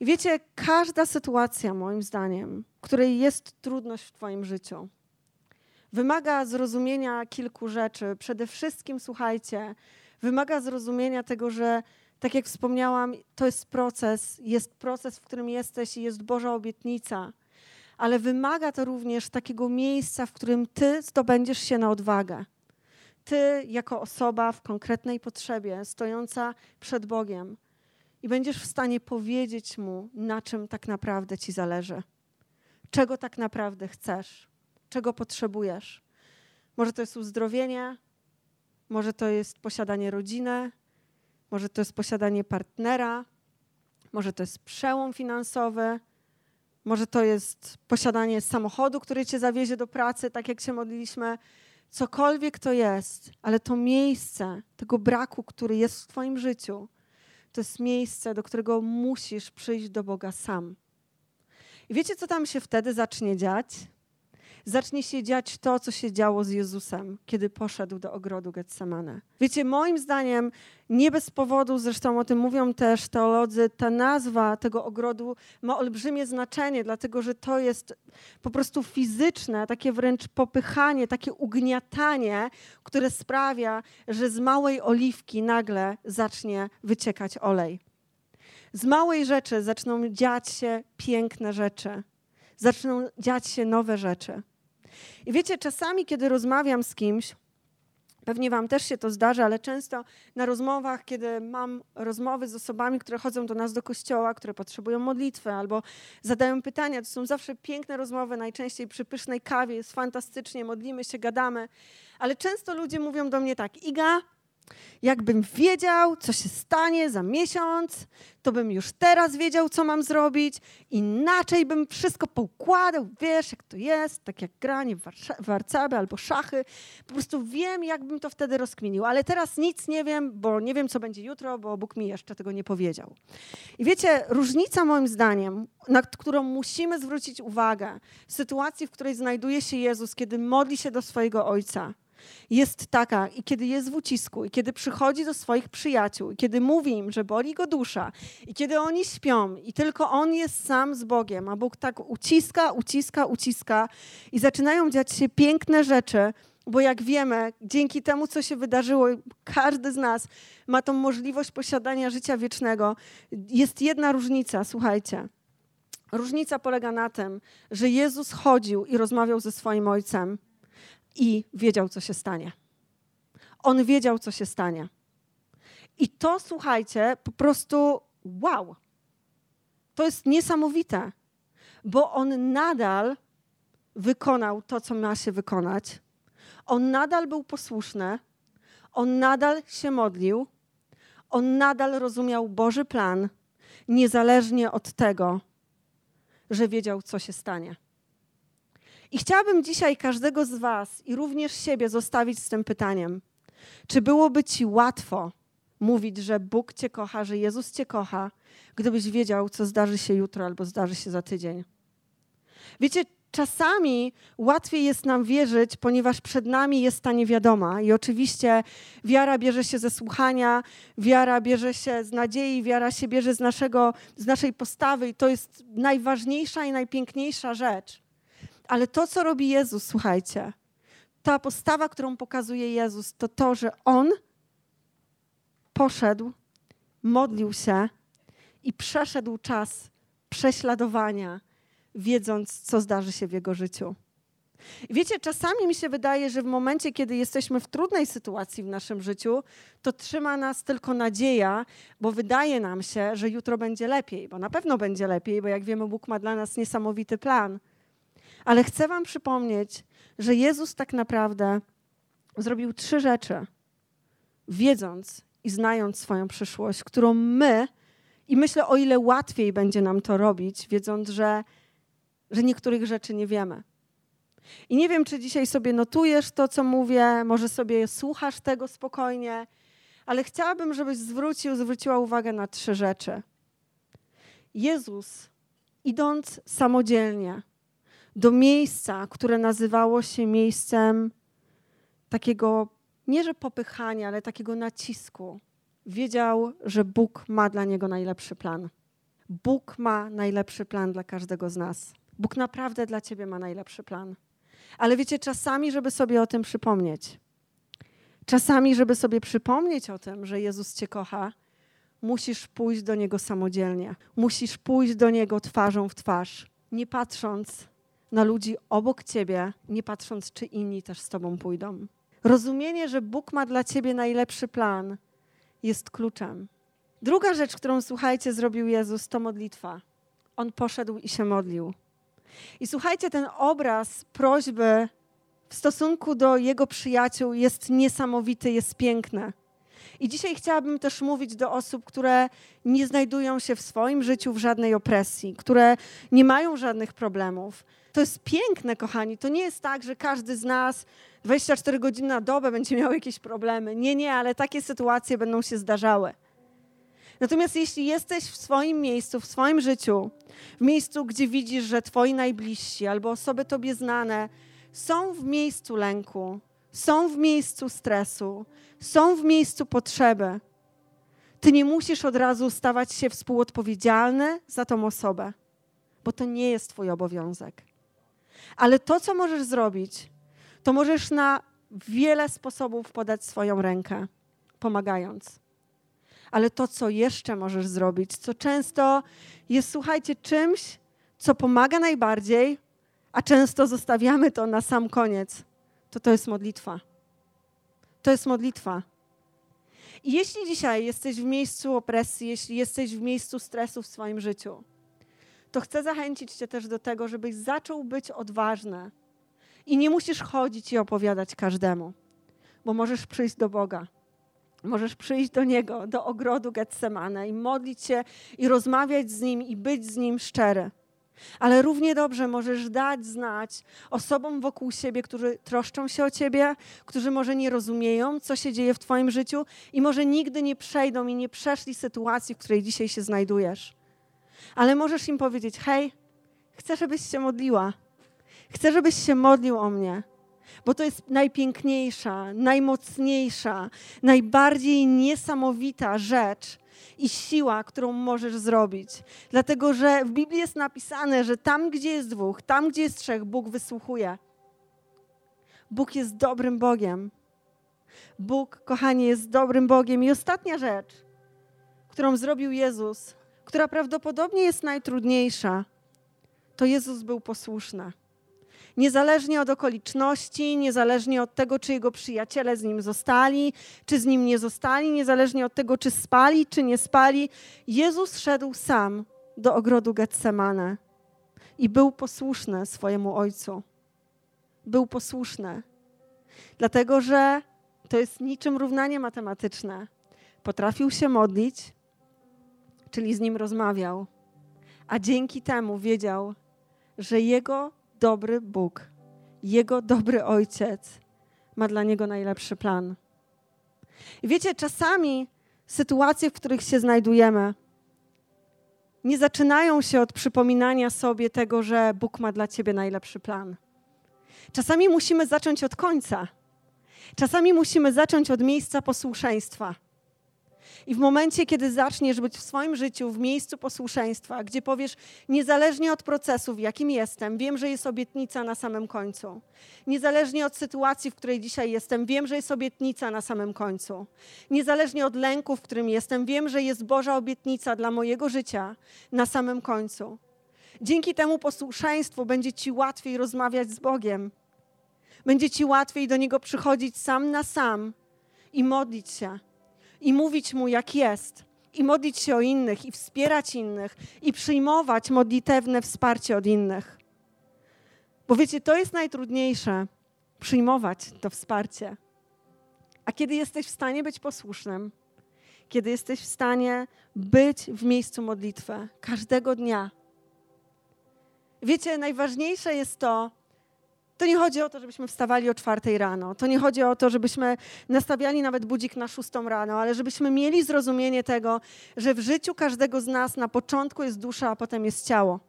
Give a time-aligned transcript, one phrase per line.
[0.00, 4.88] I wiecie, każda sytuacja, moim zdaniem, której jest trudność w Twoim życiu,
[5.92, 8.16] wymaga zrozumienia kilku rzeczy.
[8.18, 9.74] Przede wszystkim, słuchajcie,
[10.22, 11.82] wymaga zrozumienia tego, że
[12.20, 17.32] tak jak wspomniałam, to jest proces, jest proces, w którym jesteś i jest Boża obietnica,
[17.98, 22.44] ale wymaga to również takiego miejsca, w którym ty zdobędziesz się na odwagę.
[23.24, 27.56] Ty, jako osoba w konkretnej potrzebie, stojąca przed Bogiem,
[28.22, 32.02] i będziesz w stanie powiedzieć Mu, na czym tak naprawdę Ci zależy,
[32.90, 34.47] czego tak naprawdę chcesz
[34.88, 36.02] czego potrzebujesz.
[36.76, 37.96] Może to jest uzdrowienie,
[38.88, 40.72] może to jest posiadanie rodziny,
[41.50, 43.24] może to jest posiadanie partnera,
[44.12, 46.00] może to jest przełom finansowy,
[46.84, 51.38] może to jest posiadanie samochodu, który cię zawiezie do pracy, tak jak się modliliśmy.
[51.90, 56.88] Cokolwiek to jest, ale to miejsce tego braku, który jest w Twoim życiu,
[57.52, 60.76] to jest miejsce, do którego musisz przyjść do Boga sam.
[61.88, 63.66] I wiecie, co tam się wtedy zacznie dziać?
[64.68, 69.20] Zacznie się dziać to, co się działo z Jezusem, kiedy poszedł do ogrodu Getsemane.
[69.40, 70.52] Wiecie, moim zdaniem,
[70.90, 76.26] nie bez powodu, zresztą o tym mówią też teolodzy, ta nazwa tego ogrodu ma olbrzymie
[76.26, 77.94] znaczenie, dlatego że to jest
[78.42, 82.50] po prostu fizyczne, takie wręcz popychanie, takie ugniatanie,
[82.82, 87.80] które sprawia, że z małej oliwki nagle zacznie wyciekać olej.
[88.72, 92.02] Z małej rzeczy zaczną dziać się piękne rzeczy
[92.58, 94.42] zaczną dziać się nowe rzeczy.
[95.26, 97.34] I wiecie, czasami, kiedy rozmawiam z kimś,
[98.28, 100.04] Pewnie Wam też się to zdarza, ale często
[100.36, 104.98] na rozmowach, kiedy mam rozmowy z osobami, które chodzą do nas do kościoła, które potrzebują
[104.98, 105.82] modlitwy albo
[106.22, 111.18] zadają pytania, to są zawsze piękne rozmowy, najczęściej przy pysznej kawie, jest fantastycznie, modlimy się,
[111.18, 111.68] gadamy,
[112.18, 114.20] ale często ludzie mówią do mnie tak: Iga,
[115.02, 118.06] Jakbym wiedział, co się stanie za miesiąc,
[118.42, 120.58] to bym już teraz wiedział, co mam zrobić.
[120.90, 123.08] Inaczej bym wszystko poukładał.
[123.20, 125.02] Wiesz, jak to jest, tak jak granie w
[125.38, 126.64] warcaby albo szachy.
[127.06, 129.04] Po prostu wiem, jakbym to wtedy rozkminił.
[129.04, 132.34] Ale teraz nic nie wiem, bo nie wiem, co będzie jutro, bo Bóg mi jeszcze
[132.34, 133.14] tego nie powiedział.
[133.78, 139.62] I wiecie, różnica moim zdaniem, na którą musimy zwrócić uwagę w sytuacji, w której znajduje
[139.62, 141.94] się Jezus, kiedy modli się do swojego Ojca–
[142.50, 146.60] jest taka, i kiedy jest w ucisku, i kiedy przychodzi do swoich przyjaciół, i kiedy
[146.60, 148.12] mówi im, że boli go dusza,
[148.46, 152.72] i kiedy oni śpią, i tylko on jest sam z Bogiem, a Bóg tak uciska,
[152.72, 153.88] uciska, uciska,
[154.32, 156.32] i zaczynają dziać się piękne rzeczy,
[156.66, 159.06] bo jak wiemy, dzięki temu, co się wydarzyło,
[159.44, 160.26] każdy z nas
[160.66, 162.96] ma tą możliwość posiadania życia wiecznego.
[163.48, 165.28] Jest jedna różnica, słuchajcie.
[166.12, 170.38] Różnica polega na tym, że Jezus chodził i rozmawiał ze swoim ojcem
[171.18, 172.52] i wiedział, co się stanie.
[173.62, 174.88] On wiedział, co się stanie.
[175.98, 178.76] I to, słuchajcie, po prostu wow.
[179.94, 181.12] To jest niesamowite,
[181.84, 183.16] bo on nadal
[183.96, 186.00] wykonał to, co ma się wykonać.
[186.66, 188.18] On nadal był posłuszny,
[188.92, 190.46] on nadal się modlił,
[191.30, 193.28] on nadal rozumiał Boży plan,
[193.88, 195.40] niezależnie od tego,
[196.50, 197.76] że wiedział, co się stanie.
[199.12, 203.20] I chciałabym dzisiaj każdego z Was i również siebie zostawić z tym pytaniem:
[203.86, 205.32] czy byłoby Ci łatwo
[205.80, 208.30] mówić, że Bóg Cię kocha, że Jezus Cię kocha,
[208.76, 211.64] gdybyś wiedział, co zdarzy się jutro albo zdarzy się za tydzień?
[212.80, 217.80] Wiecie, czasami łatwiej jest nam wierzyć, ponieważ przed nami jest ta niewiadoma.
[217.80, 218.62] I oczywiście
[219.04, 220.62] wiara bierze się ze słuchania,
[220.98, 225.28] wiara bierze się z nadziei, wiara się bierze z, naszego, z naszej postawy, i to
[225.28, 228.07] jest najważniejsza i najpiękniejsza rzecz.
[228.68, 230.52] Ale to, co robi Jezus, słuchajcie,
[231.22, 234.10] ta postawa, którą pokazuje Jezus, to to, że On
[235.72, 236.32] poszedł,
[237.02, 237.88] modlił się
[238.62, 239.90] i przeszedł czas
[240.28, 241.40] prześladowania,
[241.94, 243.94] wiedząc, co zdarzy się w jego życiu.
[244.88, 248.66] I wiecie, czasami mi się wydaje, że w momencie, kiedy jesteśmy w trudnej sytuacji w
[248.66, 249.42] naszym życiu,
[249.82, 251.66] to trzyma nas tylko nadzieja,
[252.00, 255.64] bo wydaje nam się, że jutro będzie lepiej, bo na pewno będzie lepiej, bo jak
[255.64, 257.58] wiemy, Bóg ma dla nas niesamowity plan.
[258.48, 259.84] Ale chcę Wam przypomnieć,
[260.18, 261.60] że Jezus tak naprawdę
[262.36, 263.46] zrobił trzy rzeczy,
[264.48, 267.68] wiedząc i znając swoją przyszłość, którą my,
[268.28, 271.44] i myślę, o ile łatwiej będzie nam to robić, wiedząc, że,
[272.30, 273.62] że niektórych rzeczy nie wiemy.
[274.68, 279.46] I nie wiem, czy dzisiaj sobie notujesz to, co mówię, może sobie słuchasz tego spokojnie,
[280.06, 283.22] ale chciałabym, żebyś zwrócił, zwróciła uwagę na trzy rzeczy.
[284.54, 285.30] Jezus,
[285.84, 287.42] idąc samodzielnie,
[288.16, 291.10] do miejsca, które nazywało się miejscem
[292.08, 292.68] takiego,
[293.06, 295.40] nie że popychania, ale takiego nacisku.
[295.86, 298.68] Wiedział, że Bóg ma dla niego najlepszy plan.
[299.28, 301.92] Bóg ma najlepszy plan dla każdego z nas.
[302.18, 304.14] Bóg naprawdę dla ciebie ma najlepszy plan.
[304.78, 307.20] Ale wiecie, czasami, żeby sobie o tym przypomnieć,
[308.26, 311.32] czasami, żeby sobie przypomnieć o tym, że Jezus cię kocha,
[312.02, 313.94] musisz pójść do Niego samodzielnie.
[314.16, 317.68] Musisz pójść do Niego twarzą w twarz, nie patrząc
[318.12, 321.86] na ludzi obok ciebie, nie patrząc, czy inni też z tobą pójdą.
[322.24, 324.96] Rozumienie, że Bóg ma dla ciebie najlepszy plan,
[325.62, 326.48] jest kluczem.
[327.02, 329.80] Druga rzecz, którą słuchajcie, zrobił Jezus, to modlitwa.
[330.36, 331.74] On poszedł i się modlił.
[332.60, 334.88] I słuchajcie, ten obraz prośby
[335.48, 339.32] w stosunku do jego przyjaciół jest niesamowity, jest piękny.
[340.00, 342.28] I dzisiaj chciałabym też mówić do osób, które
[342.64, 345.76] nie znajdują się w swoim życiu w żadnej opresji, które
[346.12, 347.64] nie mają żadnych problemów.
[347.98, 349.18] To jest piękne, kochani.
[349.18, 350.86] To nie jest tak, że każdy z nas
[351.24, 353.76] 24 godziny na dobę będzie miał jakieś problemy.
[353.76, 356.14] Nie, nie, ale takie sytuacje będą się zdarzały.
[357.20, 360.10] Natomiast jeśli jesteś w swoim miejscu, w swoim życiu,
[360.60, 364.28] w miejscu, gdzie widzisz, że twoi najbliżsi albo osoby tobie znane
[364.72, 366.40] są w miejscu lęku,
[366.72, 368.46] są w miejscu stresu,
[368.80, 370.40] są w miejscu potrzeby,
[371.40, 375.32] ty nie musisz od razu stawać się współodpowiedzialny za tą osobę,
[376.04, 377.67] bo to nie jest twój obowiązek.
[378.56, 380.10] Ale to, co możesz zrobić,
[380.62, 384.06] to możesz na wiele sposobów podać swoją rękę,
[384.58, 385.40] pomagając.
[386.30, 389.02] Ale to, co jeszcze możesz zrobić, co często
[389.48, 390.78] jest, słuchajcie, czymś,
[391.18, 392.58] co pomaga najbardziej,
[393.12, 395.42] a często zostawiamy to na sam koniec,
[395.90, 396.80] to to jest modlitwa.
[398.02, 398.82] To jest modlitwa.
[400.04, 404.62] I jeśli dzisiaj jesteś w miejscu opresji, jeśli jesteś w miejscu stresu w swoim życiu,
[405.50, 408.90] to chcę zachęcić Cię też do tego, żebyś zaczął być odważny.
[409.66, 411.92] I nie musisz chodzić i opowiadać każdemu,
[412.64, 413.86] bo możesz przyjść do Boga.
[414.62, 418.04] Możesz przyjść do Niego, do ogrodu Getsemane i modlić się
[418.38, 420.70] i rozmawiać z Nim i być z Nim szczery.
[421.38, 427.10] Ale równie dobrze możesz dać znać osobom wokół siebie, którzy troszczą się o ciebie, którzy
[427.10, 431.14] może nie rozumieją, co się dzieje w Twoim życiu i może nigdy nie przejdą i
[431.14, 433.77] nie przeszli sytuacji, w której dzisiaj się znajdujesz.
[434.54, 435.92] Ale możesz im powiedzieć: Hej,
[436.52, 437.72] chcę, żebyś się modliła.
[438.50, 440.02] Chcę, żebyś się modlił o mnie,
[440.66, 443.70] bo to jest najpiękniejsza, najmocniejsza,
[444.02, 446.58] najbardziej niesamowita rzecz,
[446.98, 448.88] i siła, którą możesz zrobić.
[449.30, 453.24] Dlatego, że w Biblii jest napisane, że tam, gdzie jest dwóch, tam, gdzie jest trzech,
[453.24, 454.18] Bóg wysłuchuje.
[455.70, 457.10] Bóg jest dobrym Bogiem.
[458.18, 460.04] Bóg, kochanie, jest dobrym Bogiem.
[460.04, 461.04] I ostatnia rzecz,
[461.88, 463.14] którą zrobił Jezus,
[463.48, 465.64] która prawdopodobnie jest najtrudniejsza,
[466.56, 467.92] to Jezus był posłuszny
[468.76, 473.52] niezależnie od okoliczności, niezależnie od tego, czy jego przyjaciele z nim zostali,
[473.86, 477.30] czy z nim nie zostali, niezależnie od tego, czy spali, czy nie spali,
[477.66, 479.04] Jezus szedł sam
[479.36, 480.76] do ogrodu Getsemane
[481.58, 483.62] i był posłuszny swojemu ojcu.
[484.66, 485.62] Był posłuszny,
[486.58, 487.42] dlatego że
[487.88, 489.86] to jest niczym równanie matematyczne.
[490.42, 491.72] Potrafił się modlić,
[492.90, 494.06] czyli z nim rozmawiał,
[494.86, 496.34] a dzięki temu wiedział,
[496.98, 498.88] że jego dobry Bóg,
[499.42, 501.00] Jego dobry Ojciec
[501.56, 502.94] ma dla niego najlepszy plan.
[504.22, 505.28] I wiecie, czasami
[505.66, 507.54] sytuacje, w których się znajdujemy,
[509.04, 513.56] nie zaczynają się od przypominania sobie tego, że Bóg ma dla ciebie najlepszy plan.
[514.52, 516.28] Czasami musimy zacząć od końca.
[517.16, 519.74] Czasami musimy zacząć od miejsca posłuszeństwa.
[520.86, 524.96] I w momencie, kiedy zaczniesz być w swoim życiu w miejscu posłuszeństwa, gdzie powiesz,
[525.28, 529.40] niezależnie od procesu, w jakim jestem, wiem, że jest obietnica na samym końcu.
[529.86, 534.06] Niezależnie od sytuacji, w której dzisiaj jestem, wiem, że jest obietnica na samym końcu.
[534.50, 538.76] Niezależnie od lęku, w którym jestem, wiem, że jest Boża obietnica dla mojego życia
[539.12, 540.18] na samym końcu.
[540.80, 544.30] Dzięki temu posłuszeństwu będzie ci łatwiej rozmawiać z Bogiem.
[545.26, 547.92] Będzie ci łatwiej do Niego przychodzić sam na sam
[548.52, 549.38] i modlić się
[550.00, 555.10] i mówić mu, jak jest, i modlić się o innych, i wspierać innych, i przyjmować
[555.10, 556.98] modlitewne wsparcie od innych.
[558.28, 559.86] Bo wiecie, to jest najtrudniejsze
[560.40, 561.96] przyjmować to wsparcie.
[563.04, 564.92] A kiedy jesteś w stanie być posłusznym,
[565.68, 569.90] kiedy jesteś w stanie być w miejscu modlitwy każdego dnia,
[571.62, 573.30] wiecie, najważniejsze jest to,
[574.18, 576.34] to nie chodzi o to, żebyśmy wstawali o czwartej rano.
[576.34, 577.56] To nie chodzi o to, żebyśmy
[577.88, 581.60] nastawiali nawet budzik na szóstą rano, ale żebyśmy mieli zrozumienie tego,
[581.96, 585.40] że w życiu każdego z nas na początku jest dusza, a potem jest ciało.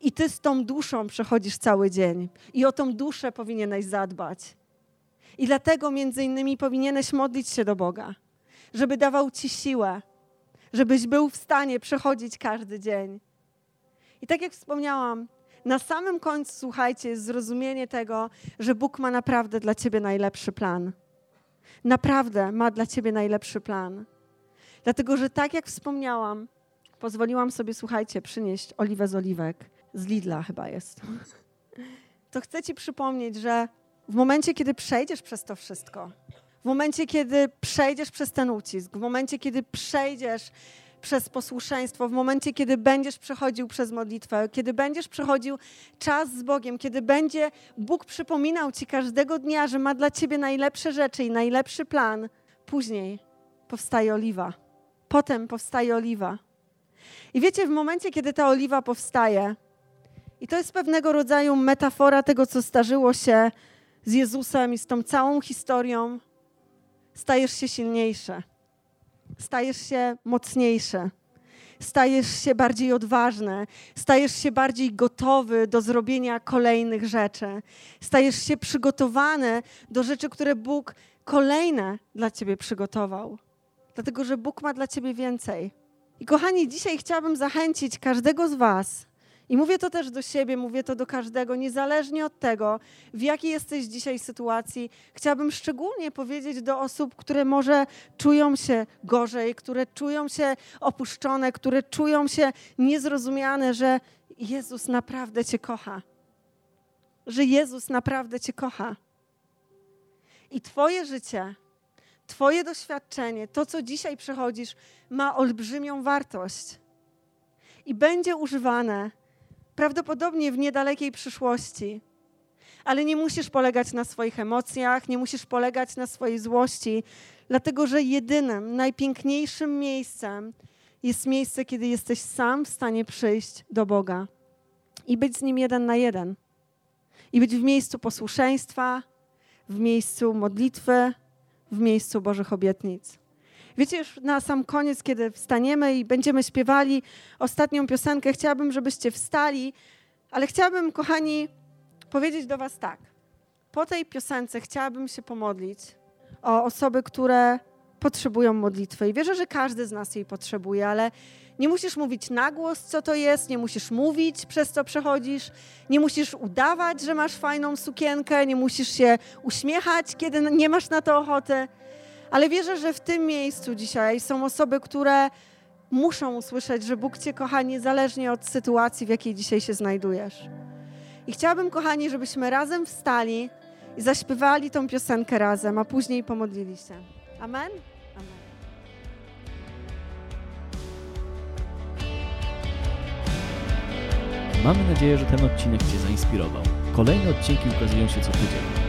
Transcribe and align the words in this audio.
I 0.00 0.12
ty 0.12 0.28
z 0.28 0.40
tą 0.40 0.64
duszą 0.64 1.06
przechodzisz 1.06 1.58
cały 1.58 1.90
dzień. 1.90 2.28
I 2.54 2.64
o 2.64 2.72
tą 2.72 2.92
duszę 2.92 3.32
powinieneś 3.32 3.84
zadbać. 3.84 4.56
I 5.38 5.46
dlatego 5.46 5.90
między 5.90 6.24
innymi 6.24 6.56
powinieneś 6.56 7.12
modlić 7.12 7.48
się 7.48 7.64
do 7.64 7.76
Boga, 7.76 8.14
żeby 8.74 8.96
dawał 8.96 9.30
ci 9.30 9.48
siłę, 9.48 10.02
żebyś 10.72 11.06
był 11.06 11.30
w 11.30 11.36
stanie 11.36 11.80
przechodzić 11.80 12.38
każdy 12.38 12.80
dzień. 12.80 13.20
I 14.22 14.26
tak 14.26 14.42
jak 14.42 14.52
wspomniałam, 14.52 15.28
na 15.64 15.78
samym 15.78 16.20
końcu, 16.20 16.52
słuchajcie, 16.52 17.08
jest 17.08 17.24
zrozumienie 17.24 17.86
tego, 17.88 18.30
że 18.58 18.74
Bóg 18.74 18.98
ma 18.98 19.10
naprawdę 19.10 19.60
dla 19.60 19.74
ciebie 19.74 20.00
najlepszy 20.00 20.52
plan. 20.52 20.92
Naprawdę 21.84 22.52
ma 22.52 22.70
dla 22.70 22.86
ciebie 22.86 23.12
najlepszy 23.12 23.60
plan. 23.60 24.04
Dlatego, 24.84 25.16
że 25.16 25.30
tak 25.30 25.54
jak 25.54 25.66
wspomniałam, 25.66 26.48
pozwoliłam 26.98 27.50
sobie, 27.50 27.74
słuchajcie, 27.74 28.22
przynieść 28.22 28.74
oliwę 28.76 29.08
z 29.08 29.14
oliwek. 29.14 29.70
Z 29.94 30.06
Lidla 30.06 30.42
chyba 30.42 30.68
jest. 30.68 31.00
To 32.30 32.40
chcę 32.40 32.62
ci 32.62 32.74
przypomnieć, 32.74 33.36
że 33.36 33.68
w 34.08 34.14
momencie, 34.14 34.54
kiedy 34.54 34.74
przejdziesz 34.74 35.22
przez 35.22 35.44
to 35.44 35.56
wszystko, 35.56 36.10
w 36.62 36.64
momencie, 36.64 37.06
kiedy 37.06 37.48
przejdziesz 37.60 38.10
przez 38.10 38.32
ten 38.32 38.50
ucisk, 38.50 38.96
w 38.96 39.00
momencie, 39.00 39.38
kiedy 39.38 39.62
przejdziesz 39.62 40.50
przez 41.00 41.28
posłuszeństwo, 41.28 42.08
w 42.08 42.12
momencie, 42.12 42.52
kiedy 42.52 42.76
będziesz 42.76 43.18
przechodził 43.18 43.68
przez 43.68 43.92
modlitwę, 43.92 44.48
kiedy 44.48 44.74
będziesz 44.74 45.08
przechodził 45.08 45.58
czas 45.98 46.34
z 46.34 46.42
Bogiem, 46.42 46.78
kiedy 46.78 47.02
będzie 47.02 47.50
Bóg 47.78 48.04
przypominał 48.04 48.72
ci 48.72 48.86
każdego 48.86 49.38
dnia, 49.38 49.66
że 49.66 49.78
ma 49.78 49.94
dla 49.94 50.10
ciebie 50.10 50.38
najlepsze 50.38 50.92
rzeczy 50.92 51.24
i 51.24 51.30
najlepszy 51.30 51.84
plan, 51.84 52.28
później 52.66 53.18
powstaje 53.68 54.14
oliwa. 54.14 54.52
Potem 55.08 55.48
powstaje 55.48 55.96
oliwa. 55.96 56.38
I 57.34 57.40
wiecie, 57.40 57.66
w 57.66 57.70
momencie, 57.70 58.10
kiedy 58.10 58.32
ta 58.32 58.48
oliwa 58.48 58.82
powstaje, 58.82 59.56
i 60.40 60.48
to 60.48 60.56
jest 60.56 60.72
pewnego 60.72 61.12
rodzaju 61.12 61.56
metafora 61.56 62.22
tego, 62.22 62.46
co 62.46 62.62
zdarzyło 62.62 63.12
się 63.12 63.50
z 64.04 64.12
Jezusem 64.12 64.72
i 64.72 64.78
z 64.78 64.86
tą 64.86 65.02
całą 65.02 65.40
historią, 65.40 66.18
stajesz 67.14 67.52
się 67.52 67.68
silniejszy, 67.68 68.42
stajesz 69.40 69.88
się 69.88 70.16
mocniejszy, 70.24 71.10
stajesz 71.80 72.42
się 72.44 72.54
bardziej 72.54 72.92
odważny, 72.92 73.66
stajesz 73.96 74.34
się 74.34 74.52
bardziej 74.52 74.94
gotowy 74.94 75.66
do 75.66 75.80
zrobienia 75.80 76.40
kolejnych 76.40 77.06
rzeczy, 77.06 77.62
stajesz 78.00 78.42
się 78.42 78.56
przygotowany 78.56 79.62
do 79.90 80.02
rzeczy, 80.02 80.28
które 80.28 80.54
Bóg 80.54 80.94
kolejne 81.24 81.98
dla 82.14 82.30
ciebie 82.30 82.56
przygotował. 82.56 83.38
Dlatego, 83.94 84.24
że 84.24 84.36
Bóg 84.36 84.62
ma 84.62 84.74
dla 84.74 84.86
ciebie 84.86 85.14
więcej. 85.14 85.70
I 86.20 86.26
kochani, 86.26 86.68
dzisiaj 86.68 86.98
chciałabym 86.98 87.36
zachęcić 87.36 87.98
każdego 87.98 88.48
z 88.48 88.54
Was, 88.54 89.06
i 89.50 89.56
mówię 89.56 89.78
to 89.78 89.90
też 89.90 90.10
do 90.10 90.22
siebie, 90.22 90.56
mówię 90.56 90.84
to 90.84 90.94
do 90.96 91.06
każdego, 91.06 91.56
niezależnie 91.56 92.26
od 92.26 92.38
tego, 92.38 92.80
w 93.14 93.22
jakiej 93.22 93.50
jesteś 93.50 93.84
dzisiaj 93.84 94.18
sytuacji. 94.18 94.90
Chciałabym 95.14 95.50
szczególnie 95.50 96.10
powiedzieć 96.10 96.62
do 96.62 96.80
osób, 96.80 97.14
które 97.14 97.44
może 97.44 97.86
czują 98.16 98.56
się 98.56 98.86
gorzej, 99.04 99.54
które 99.54 99.86
czują 99.86 100.28
się 100.28 100.56
opuszczone, 100.80 101.52
które 101.52 101.82
czują 101.82 102.28
się 102.28 102.52
niezrozumiane, 102.78 103.74
że 103.74 104.00
Jezus 104.38 104.88
naprawdę 104.88 105.44
Cię 105.44 105.58
kocha. 105.58 106.02
Że 107.26 107.44
Jezus 107.44 107.88
naprawdę 107.88 108.40
Cię 108.40 108.52
kocha. 108.52 108.96
I 110.50 110.60
Twoje 110.60 111.06
życie, 111.06 111.54
Twoje 112.26 112.64
doświadczenie, 112.64 113.48
to 113.48 113.66
co 113.66 113.82
dzisiaj 113.82 114.16
przechodzisz, 114.16 114.76
ma 115.10 115.36
olbrzymią 115.36 116.02
wartość. 116.02 116.78
I 117.86 117.94
będzie 117.94 118.36
używane 118.36 119.19
prawdopodobnie 119.80 120.52
w 120.52 120.58
niedalekiej 120.58 121.12
przyszłości. 121.12 122.00
Ale 122.84 123.04
nie 123.04 123.16
musisz 123.16 123.50
polegać 123.50 123.92
na 123.92 124.04
swoich 124.04 124.38
emocjach, 124.38 125.08
nie 125.08 125.18
musisz 125.18 125.46
polegać 125.46 125.96
na 125.96 126.06
swojej 126.06 126.38
złości, 126.38 127.02
dlatego 127.48 127.86
że 127.86 128.02
jedynym, 128.02 128.76
najpiękniejszym 128.76 129.78
miejscem 129.78 130.52
jest 131.02 131.26
miejsce, 131.26 131.64
kiedy 131.64 131.86
jesteś 131.86 132.20
sam 132.20 132.64
w 132.64 132.68
stanie 132.68 133.04
przyjść 133.04 133.64
do 133.70 133.86
Boga 133.86 134.26
i 135.06 135.16
być 135.16 135.36
z 135.36 135.42
Nim 135.42 135.58
jeden 135.58 135.86
na 135.86 135.96
jeden. 135.96 136.34
I 137.32 137.40
być 137.40 137.56
w 137.56 137.62
miejscu 137.62 137.98
posłuszeństwa, 137.98 139.02
w 139.68 139.78
miejscu 139.78 140.34
modlitwy, 140.34 141.12
w 141.72 141.78
miejscu 141.78 142.20
Bożych 142.20 142.52
obietnic. 142.52 143.18
Wiecie, 143.80 143.98
już 143.98 144.20
na 144.22 144.40
sam 144.40 144.64
koniec, 144.64 145.02
kiedy 145.02 145.30
wstaniemy 145.30 145.94
i 145.94 146.04
będziemy 146.04 146.42
śpiewali 146.42 147.02
ostatnią 147.38 147.86
piosenkę, 147.86 148.32
chciałabym, 148.32 148.72
żebyście 148.72 149.10
wstali, 149.10 149.72
ale 150.30 150.46
chciałabym, 150.46 150.92
kochani, 150.92 151.48
powiedzieć 152.10 152.46
do 152.46 152.58
Was 152.58 152.78
tak. 152.78 152.98
Po 153.72 153.86
tej 153.86 154.06
piosence 154.06 154.60
chciałabym 154.60 155.08
się 155.08 155.22
pomodlić 155.22 155.78
o 156.42 156.64
osoby, 156.64 157.02
które 157.02 157.58
potrzebują 158.00 158.52
modlitwy. 158.52 159.08
I 159.08 159.12
wierzę, 159.12 159.34
że 159.34 159.46
każdy 159.46 159.86
z 159.86 159.92
nas 159.92 160.14
jej 160.14 160.24
potrzebuje, 160.24 160.88
ale 160.88 161.10
nie 161.58 161.68
musisz 161.68 161.96
mówić 161.96 162.30
na 162.30 162.52
głos, 162.52 162.80
co 162.80 163.02
to 163.02 163.14
jest, 163.14 163.48
nie 163.48 163.58
musisz 163.58 163.90
mówić, 163.90 164.46
przez 164.46 164.70
co 164.70 164.84
przechodzisz, 164.84 165.50
nie 165.90 166.00
musisz 166.00 166.34
udawać, 166.34 167.00
że 167.00 167.14
masz 167.14 167.32
fajną 167.32 167.76
sukienkę, 167.76 168.46
nie 168.46 168.56
musisz 168.56 168.88
się 168.88 169.18
uśmiechać, 169.42 170.16
kiedy 170.16 170.40
nie 170.50 170.68
masz 170.68 170.90
na 170.90 171.02
to 171.02 171.18
ochoty. 171.18 171.68
Ale 172.30 172.48
wierzę, 172.48 172.76
że 172.76 172.92
w 172.92 173.00
tym 173.00 173.26
miejscu 173.26 173.74
dzisiaj 173.74 174.20
są 174.20 174.44
osoby, 174.44 174.80
które 174.80 175.30
muszą 175.90 176.36
usłyszeć, 176.36 176.84
że 176.84 176.96
Bóg 176.96 177.18
Cię 177.18 177.32
kocha 177.32 177.62
niezależnie 177.62 178.32
od 178.32 178.44
sytuacji, 178.44 179.06
w 179.06 179.10
jakiej 179.10 179.34
dzisiaj 179.34 179.60
się 179.60 179.74
znajdujesz. 179.74 180.48
I 181.26 181.32
chciałabym, 181.32 181.70
kochani, 181.70 182.10
żebyśmy 182.10 182.50
razem 182.50 182.86
wstali 182.86 183.50
i 183.96 184.02
zaśpiewali 184.02 184.70
tą 184.70 184.88
piosenkę 184.88 185.38
razem, 185.38 185.78
a 185.78 185.84
później 185.84 186.24
pomodlili 186.24 186.76
się. 186.76 186.94
Amen? 187.40 187.70
Amen. 188.16 188.40
Mamy 194.64 194.84
nadzieję, 194.92 195.18
że 195.18 195.24
ten 195.24 195.44
odcinek 195.44 195.80
Cię 195.80 195.98
zainspirował. 195.98 196.62
Kolejne 196.96 197.30
odcinki 197.30 197.68
ukazują 197.76 198.08
się 198.08 198.20
co 198.20 198.32
tydzień. 198.32 198.79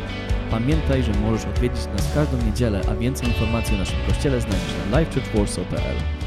Pamiętaj, 0.51 1.03
że 1.03 1.13
możesz 1.13 1.45
odwiedzić 1.45 1.85
nas 1.85 2.13
każdą 2.13 2.37
niedzielę, 2.45 2.81
a 2.89 2.95
więcej 2.95 3.27
informacji 3.27 3.75
o 3.75 3.77
naszym 3.77 3.99
kościele 4.07 4.41
znajdziesz 4.41 4.73
na 4.91 4.99
livechurchwarsaw.pl. 4.99 6.20